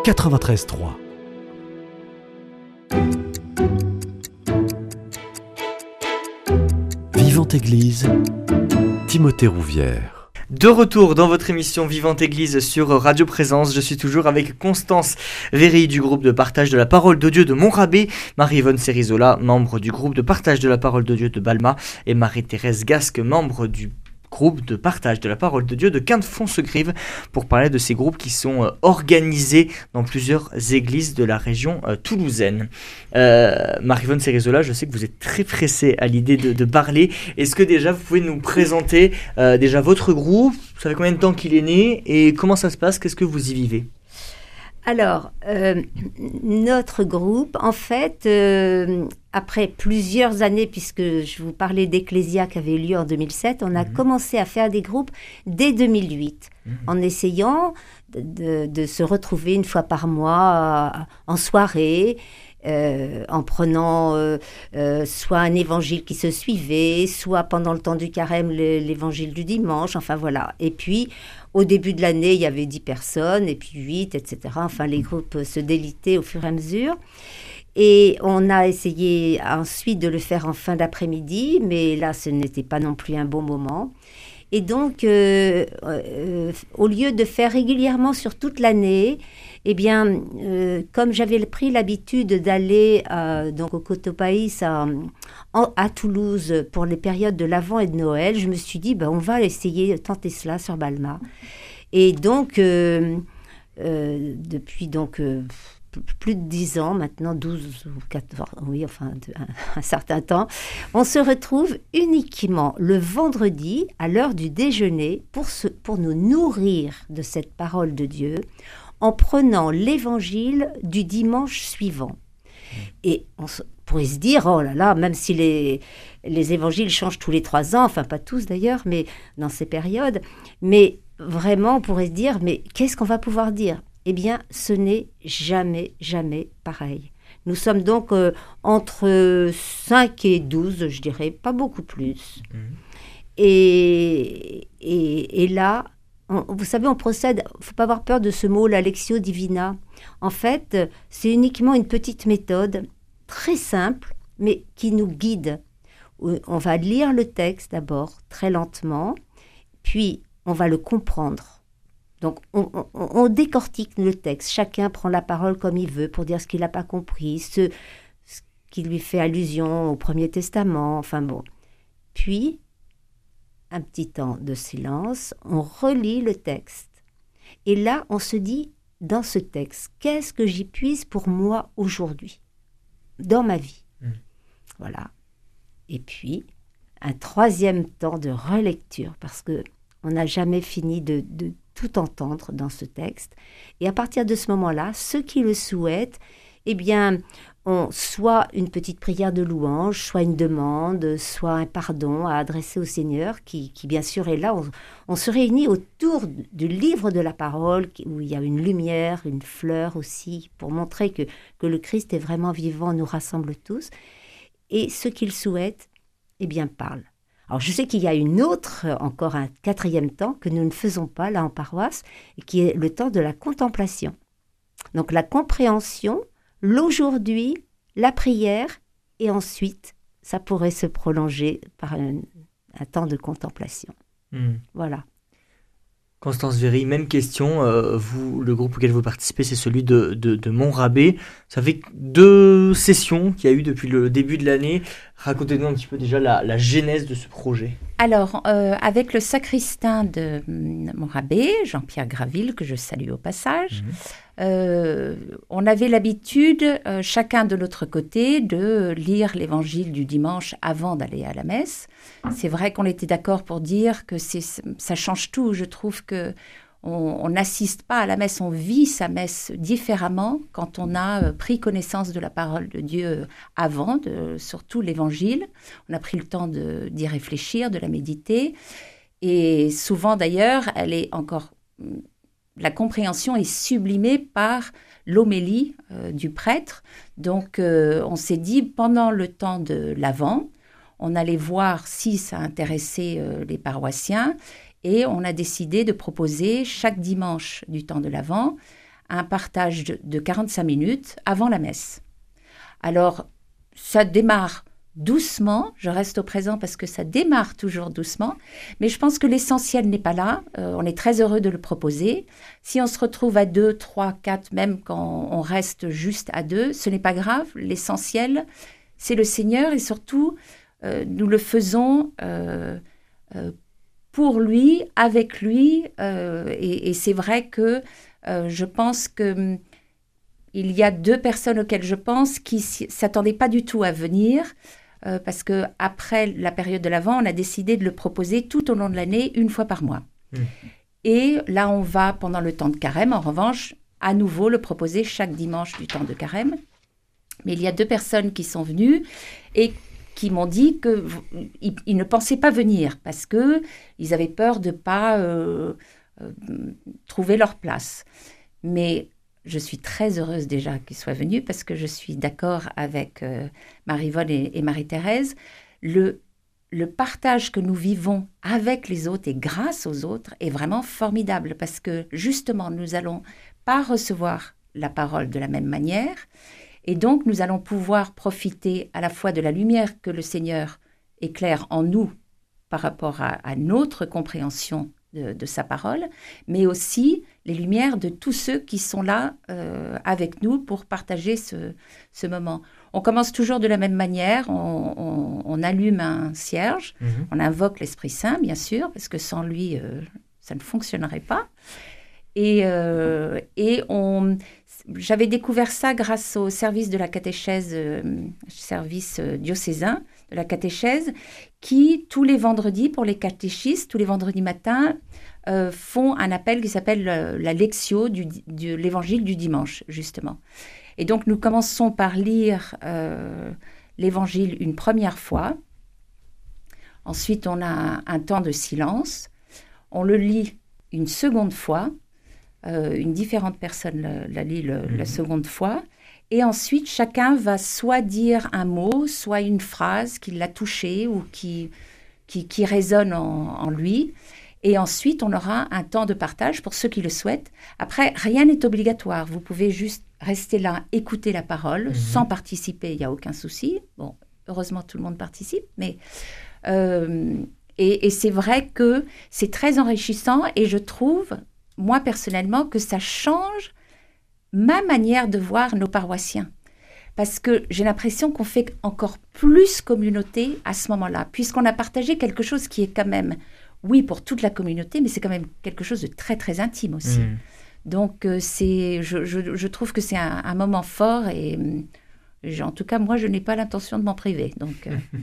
[0.03, 0.75] 93.3.
[7.13, 8.09] Vivante Église,
[9.05, 10.31] Timothée Rouvière.
[10.49, 15.15] De retour dans votre émission Vivante Église sur Radio Présence, je suis toujours avec Constance
[15.53, 19.77] Véry du groupe de partage de la parole de Dieu de Montrabé, Marie-Yvonne Cerizola, membre
[19.77, 21.75] du groupe de partage de la parole de Dieu de Balma,
[22.07, 23.91] et Marie-Thérèse Gasque, membre du
[24.35, 26.93] groupe de partage de la parole de Dieu de Quinte-Font-se-Grive
[27.31, 31.79] pour parler de ces groupes qui sont euh, organisés dans plusieurs églises de la région
[31.87, 32.67] euh, toulousaine.
[33.15, 37.11] Euh, Marie-Vonne Cerizola, je sais que vous êtes très pressée à l'idée de, parler.
[37.37, 40.53] Est-ce que déjà vous pouvez nous présenter déjà votre groupe?
[40.53, 42.01] Vous savez combien de temps qu'il est né?
[42.05, 42.97] Et comment ça se passe?
[42.97, 43.85] Qu'est-ce que vous y vivez?
[44.85, 45.81] Alors, euh,
[46.43, 52.75] notre groupe, en fait, euh, après plusieurs années, puisque je vous parlais d'Ecclésia qui avait
[52.75, 53.93] eu lieu en 2007, on a mhm.
[53.93, 55.09] commencé à faire des groupes
[55.47, 56.77] dès 2008, mhm.
[56.85, 57.73] en essayant
[58.09, 62.17] de, se retrouver une fois par mois euh, en soirée.
[63.29, 64.15] en prenant
[65.05, 69.95] soit un évangile qui se suivait, soit pendant le temps du carême l'évangile du dimanche,
[69.95, 70.53] enfin voilà.
[70.59, 71.09] Et puis
[71.55, 74.37] au début de l'année, il y avait 10 personnes, et puis 8, etc.
[74.57, 76.97] Enfin, les groupes se délitaient au fur et à mesure.
[77.77, 82.61] Et on a essayé ensuite de le faire en fin d'après-midi, mais là, ce n'était
[82.61, 83.93] pas non plus un bon moment.
[84.51, 89.17] Et donc, euh, euh, au lieu de faire régulièrement sur toute l'année,
[89.65, 94.87] eh bien, euh, comme j'avais pris l'habitude d'aller euh, donc au Cotopaïs à,
[95.53, 99.09] à, Toulouse pour les périodes de l'Avent et de Noël, je me suis dit, ben,
[99.09, 101.19] on va essayer de tenter cela sur Balma.
[101.93, 103.17] Et donc, euh,
[103.77, 105.19] depuis donc
[106.19, 109.47] plus de 10 ans, maintenant 12 ou 14, oui, enfin un,
[109.77, 110.47] un, certain temps,
[110.93, 116.93] on se retrouve uniquement le vendredi à l'heure du déjeuner pour, se, pour nous nourrir
[117.09, 118.35] de cette parole de Dieu
[118.99, 122.17] en prenant l'évangile du dimanche suivant.
[123.03, 123.45] Et on
[123.85, 125.79] pourrait se dire, oh là là, même si les,
[126.23, 129.05] les évangiles changent tous les trois ans, enfin pas tous d'ailleurs, mais
[129.37, 130.21] dans ces périodes,
[130.61, 133.81] mais vraiment on pourrait se dire, mais qu'est-ce qu'on va pouvoir dire?
[134.05, 137.11] Eh bien, ce n'est jamais, jamais pareil.
[137.45, 138.31] Nous sommes donc euh,
[138.63, 142.41] entre 5 et 12, je dirais, pas beaucoup plus.
[142.53, 142.57] Mmh.
[143.37, 145.85] Et, et, et, là,
[146.29, 149.75] vous savez, on procède, faut pas avoir peur de ce mot, la lectio divina.
[150.21, 150.77] En fait,
[151.09, 152.87] c'est uniquement une petite méthode
[153.27, 155.61] très simple, mais qui nous guide.
[156.19, 159.15] On va lire le texte d'abord très lentement,
[159.83, 161.61] puis on va le comprendre.
[162.21, 166.47] Donc on, décortique le texte, chacun prend la parole comme il veut pour dire ce
[166.47, 167.69] qu'il n'a pas compris, ce
[168.71, 171.43] qui lui fait allusion au Premier Testament, enfin bon.
[172.13, 172.59] Puis
[173.75, 177.03] un petit temps de silence, on relit le texte.
[177.65, 182.41] Et là, on se dit, dans ce texte, qu'est-ce que j'y puise pour moi aujourd'hui,
[183.19, 184.11] dans ma vie mmh.
[184.79, 185.11] Voilà.
[185.89, 186.45] Et puis,
[187.01, 189.63] un troisième temps de relecture, parce que
[190.03, 193.35] on n'a jamais fini de, de tout entendre dans ce texte.
[193.81, 196.19] Et à partir de ce moment-là, ceux qui le souhaitent,
[196.65, 197.17] eh bien,
[197.89, 202.85] soit une petite prière de louange, soit une demande, soit un pardon à adresser au
[202.85, 204.55] Seigneur, qui, bien sûr est là.
[205.07, 209.21] On, se réunit autour du livre de la parole, où il y a une lumière,
[209.25, 211.23] une fleur aussi, pour montrer que,
[211.57, 213.89] que le Christ est vraiment vivant, nous rassemble tous.
[214.69, 215.89] Et ce qu'il souhaite,
[216.39, 217.03] eh bien, parle.
[217.47, 220.71] Alors je sais qu'il y a une autre, encore un quatrième temps que nous ne
[220.71, 222.03] faisons pas là en paroisse,
[222.45, 224.15] qui est le temps de la contemplation.
[224.93, 226.21] Donc la compréhension
[226.65, 227.55] l'aujourd'hui,
[227.95, 228.67] la prière,
[229.19, 232.21] et ensuite, ça pourrait se prolonger par un,
[232.91, 233.93] temps de contemplation.
[234.31, 234.55] Hmm.
[234.73, 235.05] Voilà.
[236.19, 237.63] Constance Véry, même question.
[237.63, 241.17] Euh, vous, le groupe auquel vous participez, c'est celui de, de, de Montrabé.
[241.47, 244.81] Ça fait deux sessions qu'il y a eu depuis le début de l'année.
[245.15, 247.77] Racontez-nous un petit peu déjà la, la genèse de ce projet.
[247.97, 253.83] Alors, euh, avec le sacristain de mm, Montrabé, Jean-Pierre Graville, que je salue au passage,
[253.83, 253.93] mhm.
[254.41, 255.15] euh,
[255.49, 261.33] on avait l'habitude, chacun de l'autre côté, de lire l'évangile du dimanche avant d'aller à
[261.33, 261.87] la messe.
[262.31, 265.53] C'est vrai qu'on était d'accord pour dire que ça change tout.
[265.53, 266.33] Je trouve que
[266.85, 271.33] on n'assiste pas à la messe, on vit sa messe différemment quand on a euh,
[271.33, 275.47] pris connaissance de la parole de Dieu avant, de, surtout l'Évangile.
[275.89, 278.53] On a pris le temps d'y réfléchir, de la méditer.
[279.21, 281.51] Et souvent d'ailleurs, elle est encore...
[282.57, 284.71] La compréhension est sublimée par
[285.05, 286.83] l'homélie euh, du prêtre.
[287.17, 290.49] Donc euh, on s'est dit, pendant le temps de l'Avent,
[290.99, 294.37] on allait voir si ça intéressait les paroissiens
[294.85, 298.55] Et on a décidé de proposer chaque dimanche du temps de l'Avent
[299.09, 302.03] un partage de, de 45 minutes avant la messe.
[302.83, 303.27] Alors,
[303.75, 304.63] ça démarre
[304.95, 308.35] doucement, je reste au présent parce que ça démarre toujours doucement,
[308.79, 311.57] mais je pense que l'essentiel n'est pas là, euh, on est très heureux de le
[311.57, 312.27] proposer.
[312.61, 316.73] Si on se retrouve à deux, trois, quatre, même quand on reste juste à deux,
[316.73, 318.45] ce n'est pas grave, l'essentiel,
[318.97, 320.37] c'est le Seigneur et surtout,
[320.83, 322.77] euh, nous le faisons euh,
[324.15, 327.81] pour lui, avec lui, et, et c'est vrai que
[328.25, 329.57] je pense que hum,
[330.53, 334.45] il y a deux personnes auxquelles je pense qui s'attendaient pas du tout à venir.
[335.05, 338.71] Euh, parce que après la période de l'avant, on a décidé de le proposer tout
[338.71, 340.01] au long de l'année, une fois par mois.
[340.31, 340.43] Hmm.
[341.03, 345.03] Et là, on va, pendant le temps de carême, en revanche, à nouveau le proposer
[345.03, 346.55] chaque dimanche du temps de carême.
[347.43, 349.03] Mais il y a deux personnes qui sont venues
[349.53, 349.73] et
[350.15, 353.61] qui m'ont dit qu'ils ne pensaient pas venir parce que
[353.99, 355.73] ils avaient peur de pas euh,
[356.21, 356.31] euh,
[357.07, 358.05] trouver leur place.
[358.63, 359.09] Mais
[359.43, 363.47] je suis très heureuse déjà qu'il soit venu parce que je suis d'accord avec euh,
[363.85, 365.35] Marie-Vonne et, Marie-Thérèse.
[365.81, 366.21] Le,
[366.71, 371.55] le partage que nous vivons avec les autres et grâce aux autres est vraiment formidable
[371.55, 373.21] parce que justement, nous n'allons
[373.65, 376.15] pas recevoir la parole de la même manière
[376.85, 380.79] et donc nous allons pouvoir profiter à la fois de la lumière que le Seigneur
[381.19, 382.11] éclaire en nous
[382.69, 386.05] par rapport à notre compréhension de, sa parole,
[386.47, 391.37] mais aussi les lumières de tous ceux qui sont là euh, avec nous pour partager
[391.37, 391.73] ce,
[392.11, 392.61] ce, moment.
[392.93, 397.27] On commence toujours de la même manière, on, allume un cierge, mhm.
[397.31, 400.01] on invoque l'Esprit Saint, bien sûr, parce que sans lui, euh,
[400.41, 401.47] ça ne fonctionnerait pas.
[402.35, 404.37] Et, euh, et on,
[404.93, 407.75] j'avais découvert ça grâce au service de la catéchèse,
[408.47, 411.11] service diocésain de la catéchèse,
[411.61, 414.95] qui, tous les vendredis, pour les catéchistes, tous les vendredis matins,
[415.47, 420.39] euh, font un appel qui s'appelle euh, la Lectio de l'évangile du dimanche, justement.
[420.97, 423.51] Et donc, nous commençons par lire euh,
[423.99, 425.55] l'évangile une première fois.
[427.03, 429.29] Ensuite, on a un, temps de silence.
[429.91, 430.57] On le lit
[430.91, 431.91] une seconde fois.
[432.65, 435.05] Une différente personne la, lit la mhm.
[435.05, 435.83] seconde fois.
[436.31, 441.23] Et ensuite, chacun va soit dire un mot, soit une phrase qui l'a touché ou
[441.31, 441.69] qui,
[442.27, 444.13] qui, résonne en, lui.
[444.63, 447.51] Et ensuite, on aura un temps de partage pour ceux qui le souhaitent.
[447.77, 449.27] Après, rien n'est obligatoire.
[449.27, 451.93] Vous pouvez juste rester là, écouter la parole, mhm.
[451.93, 453.79] sans participer, il n'y a aucun souci.
[453.99, 454.15] Bon,
[454.47, 455.97] heureusement, tout le monde participe, mais...
[456.67, 457.35] Euh,
[457.77, 461.37] et, et c'est vrai que c'est très enrichissant et je trouve,
[461.77, 463.73] moi personnellement, que ça change
[464.53, 466.49] ma manière de voir nos paroissiens.
[467.15, 472.17] Parce que j'ai l'impression qu'on fait encore plus communauté à ce moment-là, puisqu'on a partagé
[472.17, 473.35] quelque chose qui est quand même,
[473.83, 476.95] oui, pour toute la communauté, mais c'est quand même quelque chose de très, très intime
[476.95, 477.19] aussi.
[477.19, 477.37] Mm.
[477.85, 481.57] Donc, euh, c'est, je, trouve que c'est un, moment fort et,
[482.61, 484.53] en tout cas, moi, je n'ai pas l'intention de m'en priver.
[484.57, 484.87] Donc.
[484.87, 484.97] Euh.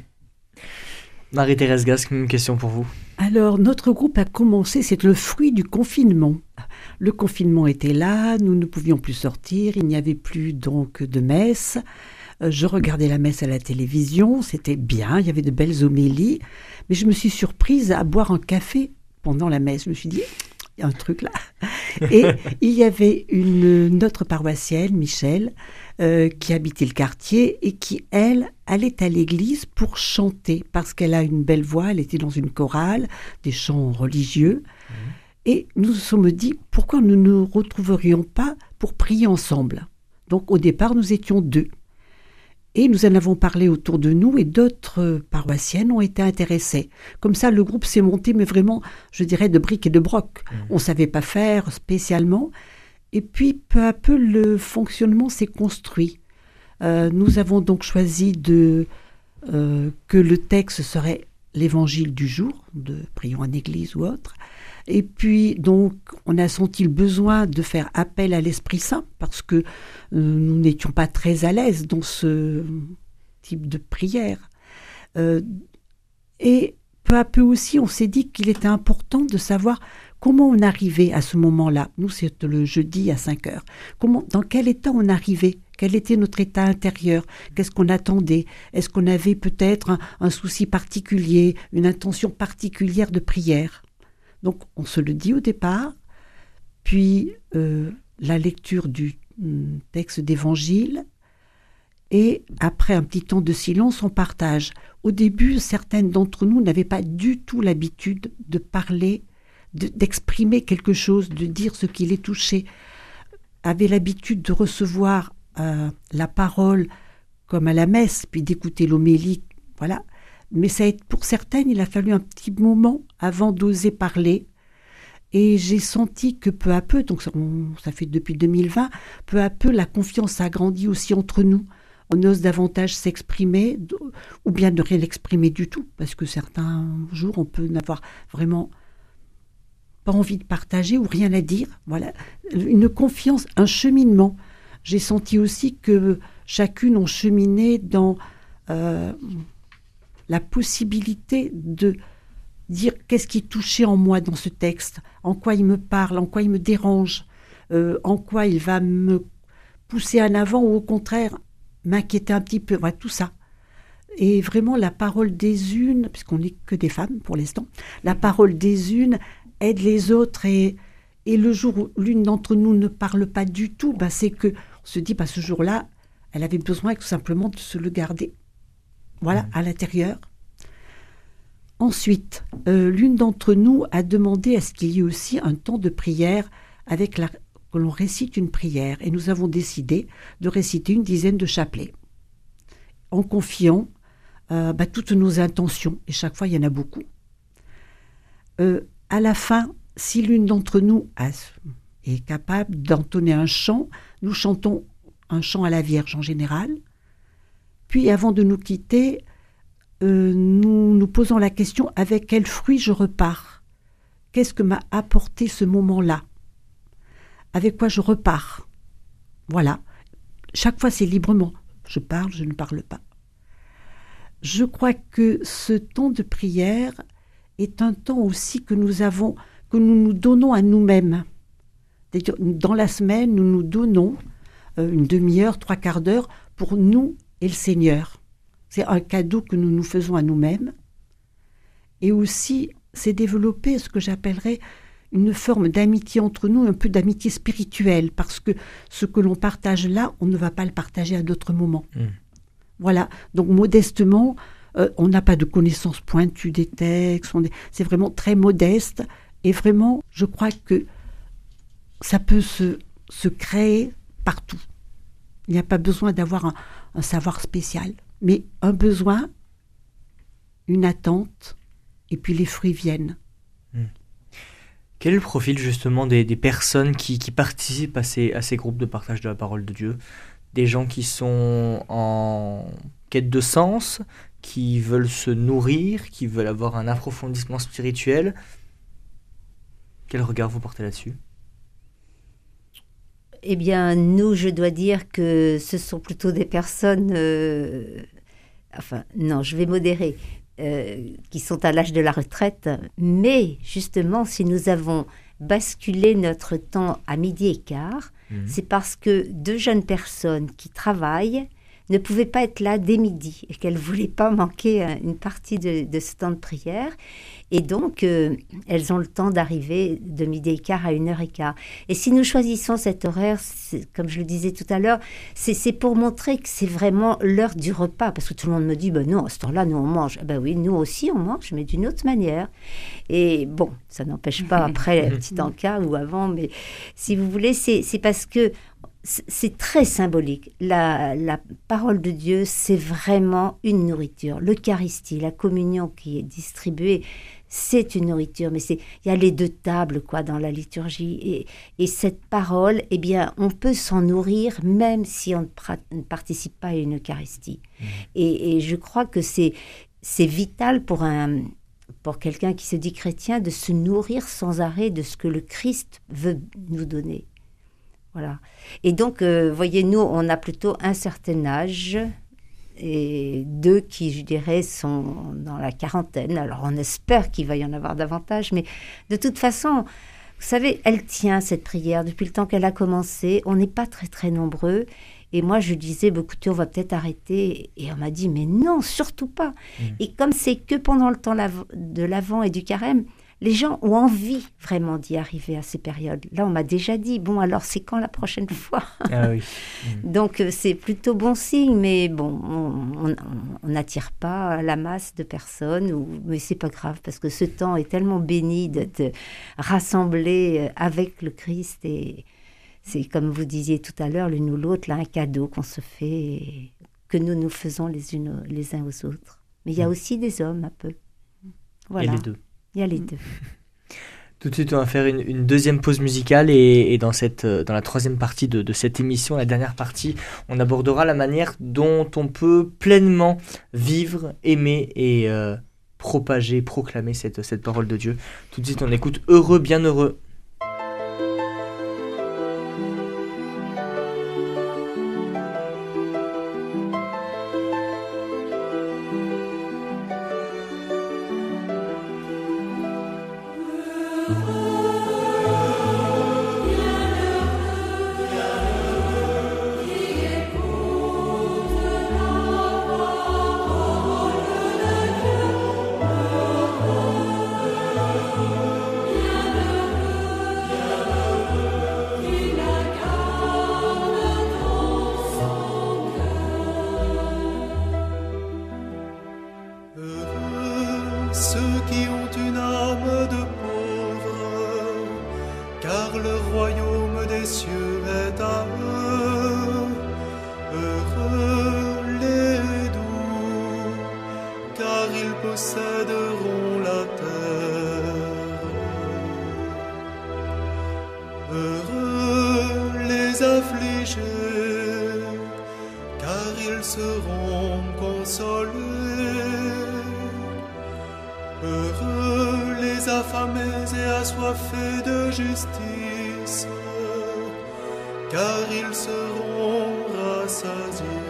[1.32, 2.86] Marie-Thérèse Gasque, une question pour vous.
[3.16, 6.36] Alors, notre groupe a commencé, c'est le fruit du confinement.
[6.98, 11.20] Le confinement était là, nous ne pouvions plus sortir, il n'y avait plus donc de
[11.20, 11.78] messe.
[12.42, 15.84] Euh, je regardais la messe à la télévision, c'était bien, il y avait de belles
[15.84, 16.40] homélies,
[16.88, 18.92] mais je me suis surprise à boire un café
[19.22, 19.84] pendant la messe.
[19.84, 20.22] Je me suis dit,
[20.76, 21.30] il y a un truc là.
[22.10, 22.26] Et
[22.60, 25.52] il y avait une autre paroissienne, Michel,
[26.00, 31.12] euh, qui habitait le quartier et qui, elle, allait à l'église pour chanter parce qu'elle
[31.12, 33.06] a une belle voix, elle était dans une chorale,
[33.42, 34.62] des chants religieux.
[34.64, 34.92] Mmh.
[35.44, 39.88] Et nous nous sommes dit, pourquoi nous ne nous retrouverions pas pour prier ensemble?
[40.28, 41.68] Donc au départ, nous étions deux.
[42.74, 46.88] Et nous en avons parlé autour de nous et d'autres paroissiennes ont été intéressées.
[47.20, 48.80] Comme ça, le groupe s'est monté, mais vraiment,
[49.12, 50.42] je dirais, de briques et de broc.
[50.50, 50.56] Mmh.
[50.70, 52.50] On ne savait pas faire spécialement.
[53.12, 56.21] Et puis, peu à peu, le fonctionnement s'est construit.
[56.82, 58.86] Euh, nous avons donc choisi de,
[59.52, 64.34] euh, que le texte serait l'évangile du jour, de prions en église ou autre.
[64.88, 65.94] Et puis, donc,
[66.26, 69.62] on a senti le besoin de faire appel à l'Esprit Saint parce que euh,
[70.12, 72.64] nous n'étions pas très à l'aise dans ce
[73.42, 74.50] type de prière.
[76.40, 79.80] et peu à peu aussi, on s'est dit qu'il était important de savoir
[80.22, 83.64] Comment on arrivait à ce moment-là Nous, c'est le jeudi à 5 heures.
[83.98, 85.58] Comment, dans quel état on arrivait?
[85.78, 87.24] Quel était notre état intérieur?
[87.54, 88.46] Qu'est-ce qu'on attendait?
[88.72, 93.82] Est-ce qu'on avait peut-être un, souci particulier, une intention particulière de prière?
[94.42, 95.92] Donc, on se le dit au départ,
[96.84, 101.04] puis euh, la lecture du hum, texte d'évangile,
[102.10, 104.72] et après un petit temps de silence, on partage.
[105.02, 109.24] Au début, certaines d'entre nous n'avaient pas du tout l'habitude de parler
[109.74, 112.64] d'exprimer quelque chose, de dire ce qui les touchait,
[113.62, 116.88] avait l'habitude de recevoir la parole
[117.46, 119.42] comme à la messe, puis d'écouter l'homélie,
[119.76, 120.02] voilà.
[120.52, 124.46] Mais ça, pour certaines, il a fallu un petit moment avant d'oser parler.
[125.32, 127.30] Et j'ai senti que peu à peu, donc ça,
[127.82, 128.90] ça, fait depuis 2020,
[129.24, 131.66] peu à peu la confiance a grandi aussi entre nous.
[132.14, 133.78] On ose davantage s'exprimer,
[134.44, 138.70] ou bien ne rien exprimer du tout, parce que certains jours, on peut n'avoir vraiment
[140.04, 141.68] pas envie de partager ou rien à dire.
[141.86, 142.12] Voilà,
[142.52, 144.36] une confiance, un cheminement.
[144.84, 148.16] J'ai senti aussi que chacune ont cheminé dans
[148.70, 149.12] euh,
[150.28, 151.96] la possibilité de
[152.68, 156.18] dire qu'est-ce qui est touché en moi dans ce texte, en quoi il me parle,
[156.18, 157.26] en quoi il me dérange,
[157.70, 159.24] euh, en quoi il va me
[159.88, 161.36] pousser en avant ou au contraire
[161.84, 163.32] m'inquiéter un petit peu, tout ça.
[164.16, 167.66] Et vraiment la parole des unes, puisqu'on n'est que des femmes pour l'instant,
[168.04, 169.18] la parole des unes
[169.60, 170.76] aide les autres et,
[171.26, 174.52] et le jour où l'une d'entre nous ne parle pas du tout, bah, c'est que
[174.84, 175.88] on se dit, bah, ce jour-là,
[176.32, 178.34] elle avait besoin tout simplement de se le garder.
[179.20, 179.50] Voilà, mmh.
[179.54, 180.20] à l'intérieur.
[181.78, 185.78] Ensuite, euh, l'une d'entre nous a demandé à ce qu'il y ait aussi un temps
[185.78, 186.48] de prière
[186.86, 188.98] avec la, que l'on récite une prière.
[189.00, 190.06] Et nous avons décidé
[190.40, 191.92] de réciter une dizaine de chapelets
[193.10, 193.88] en confiant
[194.50, 195.98] euh, bah, toutes nos intentions.
[196.06, 197.02] Et chaque fois, il y en a beaucoup.
[198.60, 201.08] Euh, à la fin, si l'une d'entre nous
[202.04, 203.88] est capable d'entonner un chant,
[204.22, 204.84] nous chantons
[205.30, 206.70] un chant à la Vierge en général.
[207.88, 209.24] Puis avant de nous quitter,
[210.02, 213.62] euh, nous nous posons la question avec quel fruit je repars?
[214.32, 216.22] Qu'est-ce que m'a apporté ce moment-là?
[217.52, 218.68] Avec quoi je repars?
[219.48, 219.80] Voilà.
[220.54, 221.52] Chaque fois, c'est librement.
[221.86, 223.00] Je parle, je ne parle pas.
[224.40, 226.92] Je crois que ce temps de prière
[227.58, 229.36] est un temps aussi que nous avons,
[229.70, 231.24] que nous nous donnons à nous-mêmes.
[232.38, 234.16] Dans la semaine, nous nous donnons
[234.78, 238.20] euh, une demi-heure, trois quarts d'heure pour nous et le Seigneur.
[238.68, 240.72] C'est un cadeau que nous nous faisons à nous-mêmes.
[242.00, 244.58] Et aussi, c'est développer ce que j'appellerais
[245.12, 248.52] une forme d'amitié entre nous, un peu d'amitié spirituelle, parce que
[248.88, 251.84] ce que l'on partage là, on ne va pas le partager à d'autres moments.
[251.94, 252.06] Hmm.
[252.78, 254.36] Voilà, donc modestement,
[254.76, 257.36] euh, on n'a pas de connaissances pointues des textes,
[257.70, 259.02] c'est vraiment très modeste,
[259.44, 260.86] et vraiment, je crois que
[262.02, 262.78] ça peut se,
[263.08, 263.94] se créer
[264.24, 264.60] partout.
[265.48, 266.54] Il n'y a pas besoin d'avoir
[266.94, 269.30] un, savoir spécial, mais un besoin,
[270.68, 271.56] une attente,
[272.10, 273.16] et puis les fruits viennent.
[273.72, 273.86] Hmm.
[274.98, 278.86] Quel est le profil justement des, personnes qui, participent à ces, à ces groupes de
[278.86, 279.98] partage de la parole de Dieu?
[280.54, 282.70] Des gens qui sont en
[283.10, 284.00] quête de sens,
[284.42, 288.34] qui veulent se nourrir, qui veulent avoir un approfondissement spirituel?
[290.08, 291.14] Quel regard vous portez là-dessus?
[293.42, 298.00] Eh bien, nous, je dois dire que ce sont plutôt des personnes, euh,
[298.76, 300.16] enfin, non, je vais modérer,
[300.60, 302.70] euh, qui sont à l'âge de la retraite.
[302.98, 305.06] Mais justement, si nous avons
[305.40, 308.46] basculé notre temps à midi et quart, mhm.
[308.46, 311.48] c'est parce que deux jeunes personnes qui travaillent
[311.92, 315.16] ne pouvaient pas être là dès midi et qu'elles ne voulaient pas manquer euh, une
[315.16, 316.90] partie de, de ce temps de prière.
[317.54, 318.34] Et donc, euh,
[318.66, 321.54] elles ont le temps d'arriver de midi et quart à une heure et quart.
[321.90, 323.38] Et si nous choisissons cet horaire,
[323.94, 325.00] comme je le disais tout à l'heure,
[325.34, 328.10] c'est pour montrer que c'est vraiment l'heure du repas.
[328.10, 330.18] Parce que tout le monde me dit, ben non, à ce temps-là, nous, on mange.
[330.24, 332.48] Ben oui, nous aussi, on mange, mais d'une autre manière.
[333.10, 336.48] Et bon, ça n'empêche pas après, petit encas ou avant, mais
[336.96, 338.50] si vous voulez, c'est parce que
[339.04, 340.54] c'est très symbolique.
[340.60, 344.38] La, la, parole de Dieu, c'est vraiment une nourriture.
[344.40, 347.02] L'Eucharistie, la communion qui est distribuée,
[347.48, 351.18] c'est une nourriture, mais c'est il y a les deux tables quoi dans la liturgie
[351.20, 351.46] et,
[351.82, 355.48] et cette parole, eh bien, on peut s'en nourrir même si on
[355.92, 357.60] ne, participe pas à une Eucharistie.
[357.60, 357.84] Mmh.
[358.14, 359.52] Et, et, je crois que c'est
[360.00, 361.42] c'est vital pour un
[362.02, 365.40] pour quelqu'un qui se dit chrétien de se nourrir sans arrêt de ce que le
[365.40, 366.40] Christ veut
[366.70, 367.26] nous donner.
[368.14, 368.38] Voilà.
[368.84, 371.98] Et donc, euh, voyez, nous, on a plutôt un certain âge,
[372.78, 376.38] et deux qui, je dirais, sont dans la quarantaine.
[376.38, 378.64] Alors on espère qu'il va y en avoir davantage, mais
[379.10, 379.84] de toute façon,
[380.42, 383.42] vous savez, elle tient cette prière depuis le temps qu'elle a commencé.
[383.46, 384.86] On n'est pas très très nombreux.
[385.32, 387.70] Et moi, je disais, bah, écoutez, on va peut-être arrêter.
[387.76, 389.50] Et on m'a dit, mais non, surtout pas.
[389.78, 389.84] Mmh.
[390.00, 393.04] Et comme c'est que pendant le temps de l'Avent et du Carême,
[393.42, 396.24] les gens ont envie vraiment d'y arriver à ces périodes.
[396.32, 398.84] Là, on m'a déjà dit, bon, alors c'est quand la prochaine fois?
[399.10, 399.42] Ah oui.
[400.04, 405.92] Donc euh, c'est plutôt bon signe, mais bon, on n'attire pas la masse de personnes,
[405.92, 409.12] ou, mais c'est pas grave parce que ce temps est tellement béni d'être
[409.58, 412.24] rassemblé euh, avec le Christ et
[412.84, 415.80] c'est comme vous disiez tout à l'heure, l'une ou l'autre, là, un cadeau qu'on se
[415.80, 416.72] fait, et
[417.08, 419.40] que nous nous faisons les, unes, les uns aux autres.
[419.64, 419.90] Mais il y a Mm.
[419.90, 420.88] aussi des hommes un peu.
[420.88, 420.96] Et
[421.90, 422.36] Voilà, les deux.
[422.74, 423.06] Il y a les Mm.
[423.06, 423.16] deux.
[424.40, 427.44] Tout de suite, on va faire une, une deuxième pause musicale et, et dans, cette,
[427.44, 430.16] euh, dans la troisième partie de, de cette émission, la dernière partie,
[430.48, 433.36] on abordera la manière dont on peut pleinement
[433.72, 435.56] vivre, aimer et euh,
[435.98, 438.16] propager, proclamer cette, cette parole de Dieu.
[438.50, 440.18] Tout de suite, on écoute Heureux, bienheureux.
[440.18, 440.18] Heureux
[513.34, 516.66] et assoiffés de justice,
[518.30, 521.21] car ils seront rassasiés.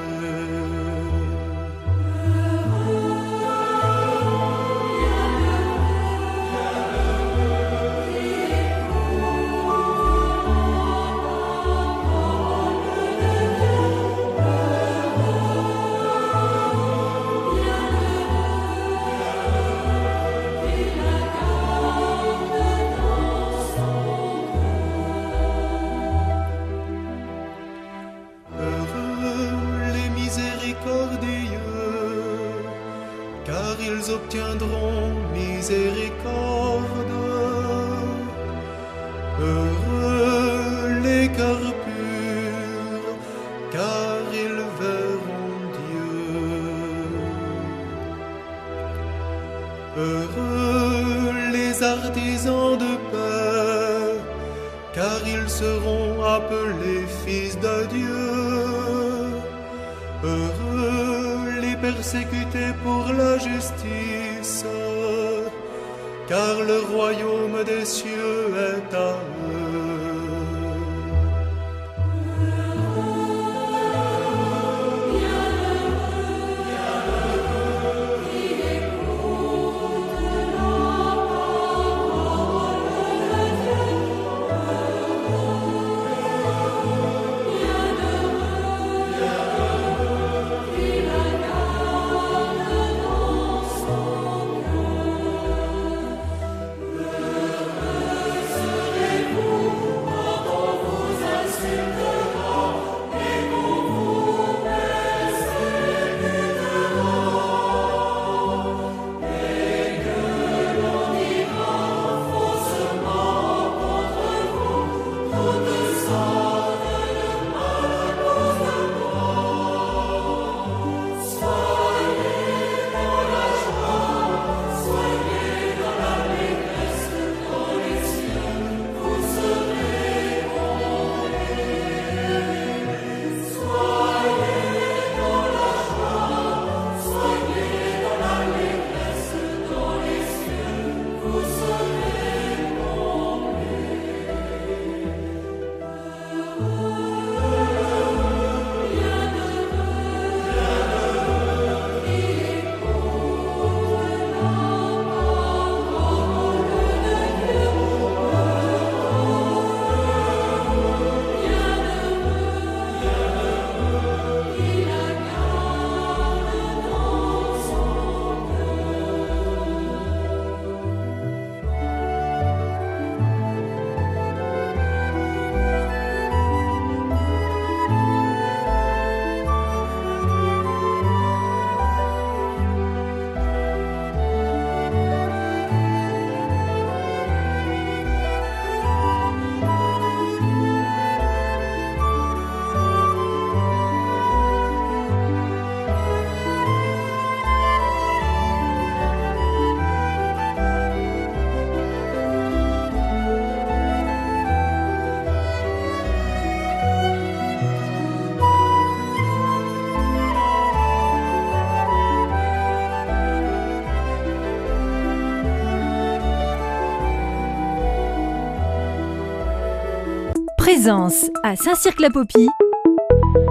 [220.75, 222.49] Présence à Saint-Cirque-la-Popie,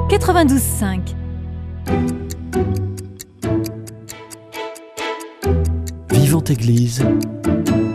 [0.10, 1.14] 92.5.
[6.10, 7.06] Vivante Église,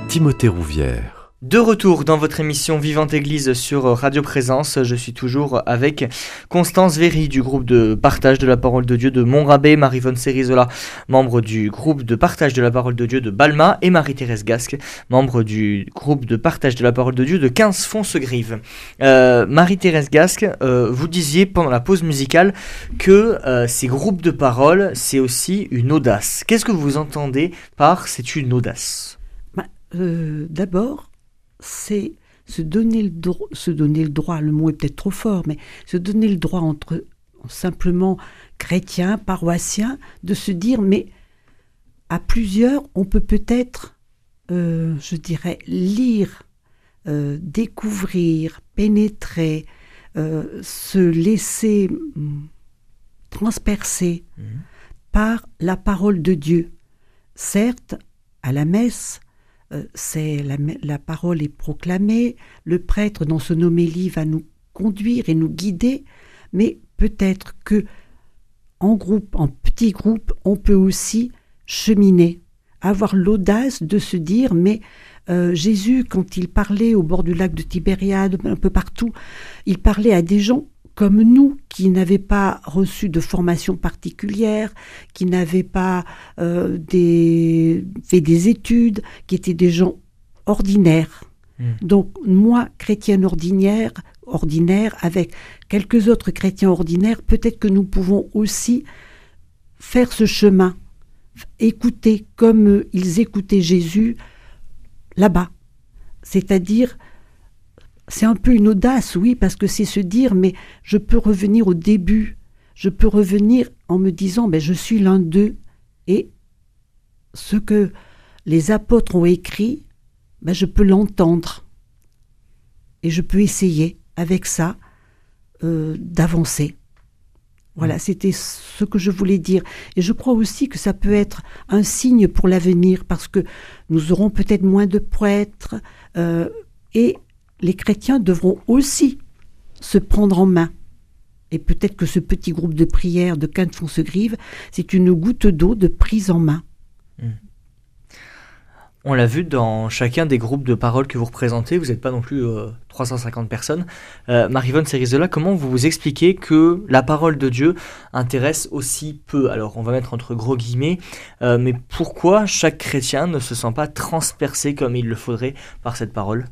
[0.09, 1.26] Timothée Rouvière.
[1.47, 6.12] De retour dans votre émission Vivante Église sur Radio Présence, je suis toujours avec
[6.49, 10.66] Constance Véry du groupe de partage de la parole de Dieu de Montrabé, Marie-Vonne Cérizola,
[11.07, 14.76] membre du groupe de partage de la parole de Dieu de Balma et Marie-Thérèse Gasque,
[15.09, 18.59] membre du groupe de partage de la parole de Dieu de 15 Fonce-Grive.
[19.01, 22.55] Euh, Marie-Thérèse Gasque, euh, vous disiez pendant la pause musicale
[22.99, 26.42] que euh, ces groupes de parole, c'est aussi une audace.
[26.44, 29.20] Qu'est-ce que vous entendez par c'est une audace?
[29.55, 31.09] Bah, D'abord,
[31.61, 32.12] c'est
[32.46, 35.59] se donner le droit, se donner le droit, le mot est peut-être trop fort, mais
[35.84, 37.04] se donner le droit entre
[37.48, 38.18] simplement
[38.59, 41.07] chrétiens, paroissiens, de se dire, mais
[42.09, 43.96] à plusieurs, on peut peut-être,
[44.50, 46.42] euh, je dirais, lire,
[47.09, 49.66] euh, découvrir, pénétrer,
[50.16, 52.48] euh, se laisser hum,
[53.30, 54.42] transpercer mmh.
[55.12, 56.72] par la parole de Dieu.
[57.34, 57.96] Certes,
[58.42, 59.20] à la messe,
[59.95, 60.45] c'est
[60.83, 66.05] la, parole est proclamée, le prêtre dans son homélie va nous conduire et nous guider,
[66.53, 67.85] mais peut-être que
[68.79, 71.33] en groupe, en petit groupe, on peut aussi
[71.64, 72.41] cheminer,
[72.81, 74.81] avoir l'audace de se dire mais
[75.29, 79.12] euh, Jésus, quand il parlait au bord du lac de Tibériade, un peu partout,
[79.64, 84.72] il parlait à des gens comme nous, qui n'avaient pas reçu de formation particulière,
[85.12, 86.05] qui n'avaient pas
[86.40, 89.97] euh, fait des études, qui étaient des gens
[90.47, 91.22] ordinaires.
[91.59, 91.72] Hmm.
[91.82, 93.92] Donc moi, chrétienne ordinaire,
[94.26, 95.32] ordinaire, avec
[95.68, 98.84] quelques autres chrétiens ordinaires, peut-être que nous pouvons aussi
[99.78, 100.76] faire ce chemin,
[101.59, 104.16] écouter comme ils écoutaient Jésus
[105.18, 105.51] là-bas.
[106.22, 106.97] C'est-à-dire
[108.09, 111.66] c'est un peu une audace, oui, parce que c'est se dire, mais je peux revenir
[111.66, 112.38] au début,
[112.74, 115.57] je peux revenir en me disant, ben, je suis l'un d'eux,
[116.07, 116.30] et
[117.34, 117.92] ce que
[118.44, 119.84] les apôtres ont écrit,
[120.42, 121.64] ben, je peux l'entendre,
[123.02, 124.76] et je peux essayer avec ça
[125.64, 126.76] euh, d'avancer.
[127.74, 128.00] Voilà, mm.
[128.00, 129.62] c'était ce que je voulais dire.
[129.96, 133.44] Et je crois aussi que ça peut être un signe pour l'avenir, parce que
[133.90, 135.74] nous aurons peut-être moins de prêtres,
[136.16, 136.48] euh,
[136.94, 137.16] et
[137.61, 139.18] les chrétiens devront aussi
[139.80, 140.70] se prendre en main.
[141.50, 144.36] Et peut-être que ce petit groupe de prière de Quinte-Fonce-Grive,
[144.72, 146.62] c'est une goutte d'eau de prise en main.
[149.09, 152.11] On l'a vu dans chacun des groupes de parole que vous représentez, vous n'êtes pas
[152.11, 152.44] non plus
[152.88, 153.86] 350 euh, personnes.
[154.28, 157.76] Euh, Marivonne Cerizola, comment vous vous expliquez que la parole de Dieu
[158.12, 159.52] intéresse aussi peu?
[159.52, 160.98] Alors on va mettre entre gros guillemets,
[161.40, 165.54] euh, mais pourquoi chaque chrétien ne se sent pas transpercé comme il le faudrait
[165.84, 166.46] par cette parole?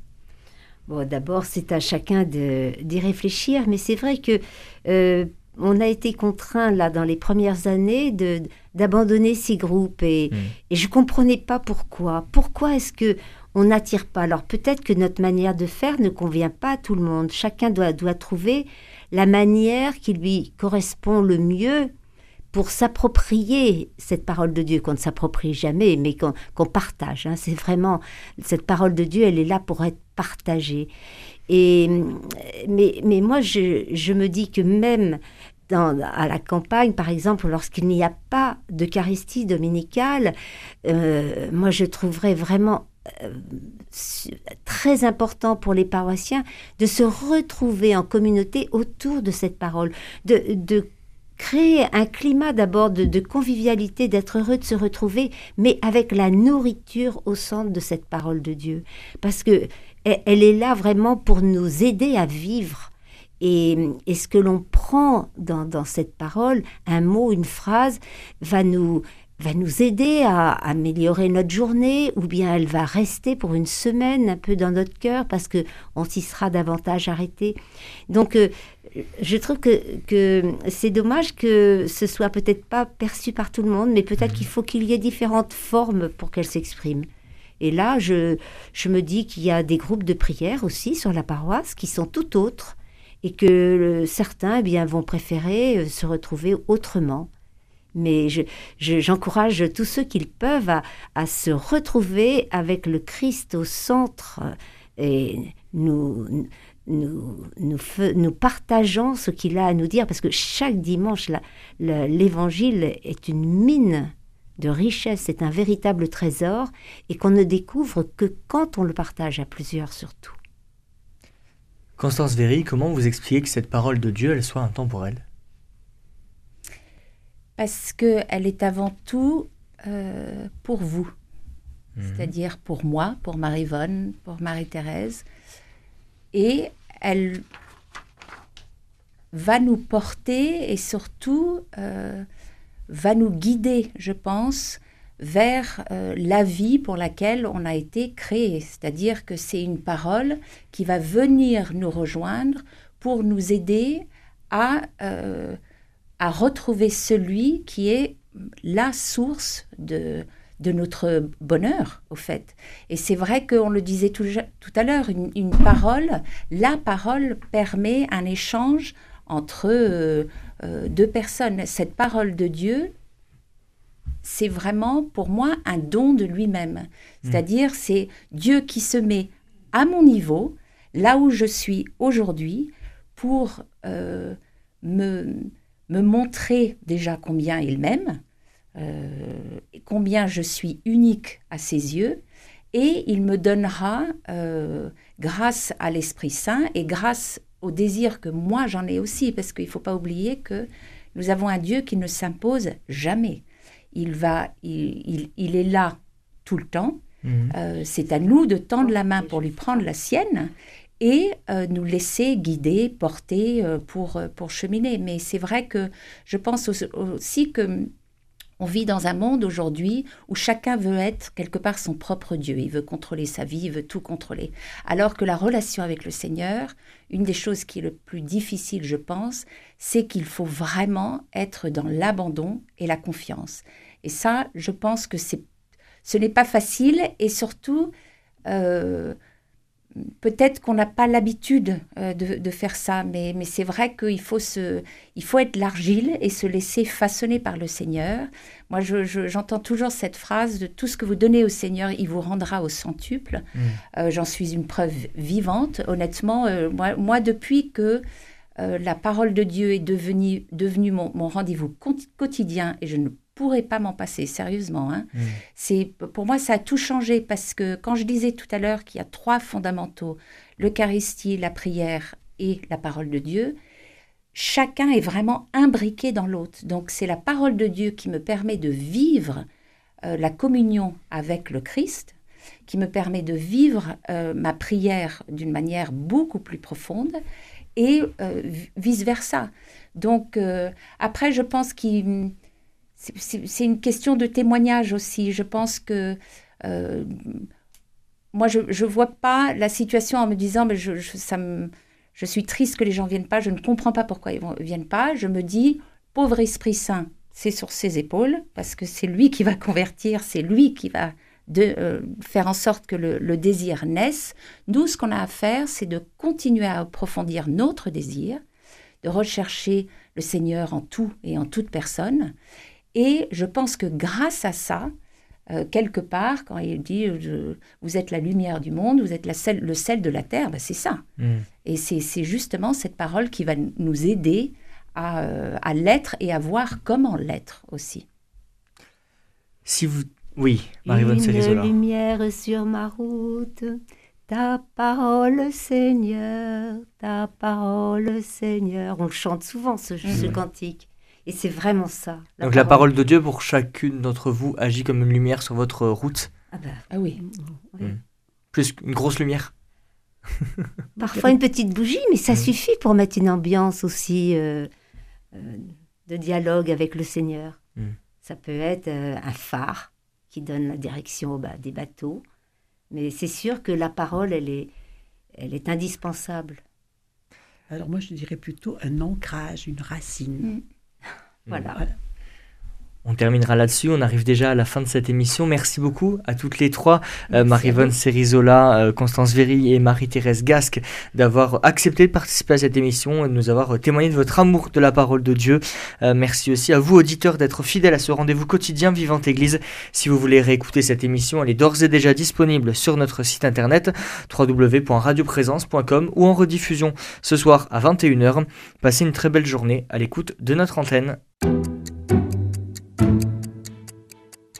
[0.88, 4.38] Bon, d'abord, c'est à chacun d'y réfléchir, mais c'est vrai que
[4.86, 5.24] euh,
[5.58, 8.42] on a été contraint là dans les premières années de
[8.74, 10.36] d'abandonner ces groupes et, mmh.
[10.70, 12.26] et je comprenais pas pourquoi.
[12.32, 13.16] Pourquoi est-ce que
[13.54, 14.22] on n'attire pas?
[14.22, 17.30] Alors peut-être que notre manière de faire ne convient pas à tout le monde.
[17.30, 18.66] Chacun doit doit trouver
[19.12, 21.90] la manière qui lui correspond le mieux
[22.54, 27.26] pour s'approprier cette parole de Dieu, qu'on ne s'approprie jamais, mais qu'on partage.
[27.26, 27.34] Hein.
[27.34, 27.98] C'est vraiment,
[28.40, 30.86] cette parole de Dieu, elle est là pour être partagée.
[31.48, 31.90] Et,
[32.68, 35.18] mais, mais moi, je, me dis que même
[35.68, 40.32] dans, à la campagne, par exemple, lorsqu'il n'y a pas d'Eucharistie dominicale,
[40.86, 42.86] euh, moi, je trouverais vraiment
[43.24, 43.34] euh,
[44.64, 46.44] très important pour les paroissiens
[46.78, 49.90] de se retrouver en communauté autour de cette parole,
[50.24, 50.86] de
[51.36, 57.22] créer un climat d'abord de, convivialité, d'être heureux de se retrouver, mais avec la nourriture
[57.26, 58.84] au centre de cette parole de Dieu.
[59.20, 59.68] Parce que
[60.04, 62.90] elle, est là vraiment pour nous aider à vivre.
[63.40, 63.76] Et,
[64.14, 68.00] ce que l'on prend dans, dans, cette parole, un mot, une phrase,
[68.40, 69.02] va nous,
[69.40, 74.30] va nous aider à améliorer notre journée ou bien elle va rester pour une semaine
[74.30, 75.64] un peu dans notre cœur parce que
[75.96, 77.54] on s'y sera davantage arrêté.
[78.08, 78.48] Donc euh,
[79.20, 83.70] je trouve que, que c'est dommage que ce soit peut-être pas perçu par tout le
[83.70, 87.02] monde, mais peut-être qu'il faut qu'il y ait différentes formes pour qu'elle s'exprime.
[87.60, 88.36] Et là, je,
[88.72, 91.86] je me dis qu'il y a des groupes de prière aussi sur la paroisse qui
[91.86, 92.76] sont tout autres
[93.22, 97.30] et que certains eh bien, vont préférer euh, se retrouver autrement.
[97.96, 98.26] Mais
[98.78, 100.82] j'encourage je, tous ceux qui le peuvent à,
[101.14, 104.40] à, se retrouver avec le Christ au centre
[104.98, 105.38] et
[105.72, 106.48] nous,
[106.86, 107.78] nous, nous,
[108.14, 111.30] nous partageons ce qu'il a à nous dire, parce que chaque dimanche,
[111.78, 114.12] l'évangile est une mine
[114.58, 116.68] de richesse, c'est un véritable trésor,
[117.08, 120.34] et qu'on ne découvre que quand on le partage à plusieurs surtout.
[121.96, 125.24] Constance Véry, comment vous expliquez que cette parole de Dieu, elle soit intemporelle?
[127.56, 129.48] Parce qu'elle est avant tout
[129.86, 131.08] euh, pour vous.
[131.96, 132.02] Mhm.
[132.04, 135.24] C'est-à-dire pour moi, pour Marie-Vonne, pour Marie-Thérèse.
[136.34, 136.70] Et
[137.00, 137.42] elle
[139.32, 142.22] va nous porter et surtout euh,
[142.88, 144.78] va nous guider, je pense,
[145.20, 148.60] vers euh, la vie pour laquelle on a été créé.
[148.60, 150.38] C'est-à-dire que c'est une parole
[150.70, 152.60] qui va venir nous rejoindre
[153.00, 154.06] pour nous aider
[154.50, 155.56] à, euh,
[156.18, 158.16] à retrouver celui qui est
[158.62, 160.24] la source de,
[160.64, 162.56] de notre bonheur, au fait.
[162.88, 164.24] Et c'est vrai qu'on le disait tout,
[164.60, 168.94] tout à l'heure, une, une parole, la parole permet un échange
[169.26, 170.24] entre euh,
[170.62, 171.66] euh, deux personnes.
[171.66, 172.92] Cette parole de Dieu,
[174.22, 176.88] c'est vraiment pour moi un don de lui-même.
[177.22, 179.28] C'est-à-dire, c'est Dieu qui se met
[179.72, 180.56] à mon niveau,
[180.94, 182.70] là où je suis aujourd'hui,
[183.16, 184.34] pour euh,
[184.82, 185.34] me,
[185.90, 188.20] me montrer déjà combien il m'aime,
[189.84, 192.22] combien je suis unique à ses yeux,
[192.72, 198.66] et il me donnera, euh, grâce à l'Esprit Saint et grâce au désir que moi
[198.66, 200.66] j'en ai aussi, parce qu'il ne faut pas oublier que
[201.14, 203.42] nous avons un Dieu qui ne s'impose jamais.
[203.92, 205.96] Il, va, il, il- il est là
[206.44, 206.98] tout le temps.
[207.22, 207.52] Mhm.
[207.56, 210.50] Euh, c'est à nous de tendre la main pour lui prendre la sienne
[211.00, 214.98] et euh, nous laisser guider, porter euh, pour, euh, pour cheminer.
[214.98, 215.90] Mais c'est vrai que
[216.24, 217.88] je pense aussi que
[218.60, 222.58] on vit dans un monde aujourd'hui où chacun veut être quelque part son propre Dieu.
[222.58, 224.52] Il veut contrôler sa vie, il veut tout contrôler.
[224.86, 226.74] Alors que la relation avec le Seigneur,
[227.10, 229.44] une des choses qui est le plus difficile, je pense,
[229.78, 233.62] c'est qu'il faut vraiment être dans l'abandon et la confiance.
[234.04, 235.42] Et ça, je pense que c'est,
[236.02, 237.90] ce n'est pas facile et surtout,
[238.46, 239.14] euh,
[240.20, 244.20] peut-être qu'on n'a pas l'habitude euh, de, de faire ça, mais, mais c'est vrai qu'il
[244.20, 244.82] faut, se,
[245.14, 248.26] il faut être l'argile et se laisser façonner par le Seigneur.
[248.70, 251.90] Moi, je- je- j'entends toujours cette phrase de tout ce que vous donnez au Seigneur,
[251.92, 253.42] il vous rendra au centuple.
[253.54, 253.58] Mm.
[253.98, 255.80] Euh, J'en suis une preuve vivante.
[255.86, 258.02] Honnêtement, euh, moi, moi, depuis que
[258.56, 263.08] la parole de Dieu est devenue, devenue mon, mon rendez-vous quoti- quotidien, et je ne
[263.34, 265.18] pourrais pas m'en passer, sérieusement, hein, Mm.
[265.54, 268.84] c'est pour moi ça a tout changé parce que quand je disais tout à l'heure
[268.84, 270.16] qu'il y a trois fondamentaux
[270.58, 273.56] l'Eucharistie, la prière et la parole de Dieu,
[274.32, 276.64] chacun est vraiment imbriqué dans l'autre.
[276.64, 279.44] Donc c'est la parole de Dieu qui me permet de vivre
[280.04, 282.14] euh, la communion avec le Christ,
[282.66, 287.16] qui me permet de vivre euh, ma prière d'une manière beaucoup plus profonde
[287.76, 288.42] et euh,
[288.76, 289.50] vice versa.
[289.94, 290.36] Donc
[290.98, 292.32] après, je pense qu'il
[293.16, 295.32] c'est- une question de témoignage aussi.
[295.32, 296.16] Je pense que
[296.64, 297.04] euh,
[298.32, 302.84] moi, je ne vois pas la situation en me disant, mais je, suis triste que
[302.84, 305.14] les gens viennent pas, je ne comprends pas pourquoi ils ne viennent pas.
[305.14, 305.80] Je me dis,
[306.14, 310.42] pauvre Esprit Saint, c'est sur ses épaules, parce que c'est lui qui va convertir, c'est
[310.42, 311.12] lui qui va
[311.58, 314.34] euh, faire en sorte que le, le désir naisse.
[314.66, 318.40] Nous, ce qu'on a à faire, c'est de continuer à approfondir notre désir,
[319.04, 319.86] de rechercher
[320.16, 322.34] le Seigneur en tout et en toute personne.
[322.94, 324.90] Et je pense que grâce à ça,
[325.50, 329.12] euh, quelque part, quand il dit euh, je- vous êtes la lumière du monde, vous
[329.12, 330.98] êtes la sel- le sel de la terre, ben, c'est ça.
[331.18, 331.34] Mm.
[331.66, 334.52] Et c'est justement cette parole qui va nous aider
[334.94, 338.06] à, euh, à l'être et à voir comment l'être aussi.
[339.64, 340.02] Si vous...
[340.36, 343.64] Oui, Marie-Vonne Une lumière sur ma route,
[344.26, 348.96] ta parole Seigneur, ta parole Seigneur.
[348.98, 350.32] On le chante souvent ce, ce Mhm.
[350.32, 350.88] cantique.
[351.26, 352.20] Et c'est vraiment ça.
[352.38, 355.86] Donc la parole de Dieu pour chacune d'entre vous agit comme une lumière sur votre
[355.88, 356.30] route.
[356.52, 357.22] Ah bah, Ah oui.
[357.80, 357.86] oui.
[357.86, 358.00] Mm.
[358.52, 359.54] Plus qu'une grosse lumière.
[360.98, 362.38] Parfois une petite bougie, mais ça Mhm.
[362.38, 364.66] suffit pour mettre une ambiance aussi euh,
[365.34, 365.56] euh,
[366.08, 367.60] de dialogue avec le Seigneur.
[367.76, 367.94] Mhm.
[368.20, 369.92] Ça peut être euh, un phare
[370.30, 372.22] qui donne la direction bah, des bateaux,
[372.90, 374.68] mais c'est sûr que la parole, elle est,
[375.34, 376.62] elle est indispensable.
[377.70, 380.62] Alors moi, je dirais plutôt un ancrage, une racine.
[381.46, 381.86] Voilà.
[383.06, 385.46] On terminera là-dessus, on arrive déjà à la fin de cette émission.
[385.46, 387.02] Merci beaucoup à toutes les trois,
[387.34, 387.94] euh, Marie-Vonne vous.
[387.94, 390.80] Cérizola, euh, Constance Véry et Marie-Thérèse Gasque,
[391.14, 394.70] d'avoir accepté de participer à cette émission et de nous avoir témoigné de votre amour
[394.72, 395.60] de la parole de Dieu.
[396.00, 399.60] Euh, merci aussi à vous, auditeurs, d'être fidèles à ce rendez-vous quotidien Vivante Église.
[399.92, 403.44] Si vous voulez réécouter cette émission, elle est d'ores et déjà disponible sur notre site
[403.44, 403.90] internet
[404.36, 408.46] www.radioprésence.com ou en rediffusion ce soir à 21h.
[408.80, 411.18] Passez une très belle journée à l'écoute de notre antenne.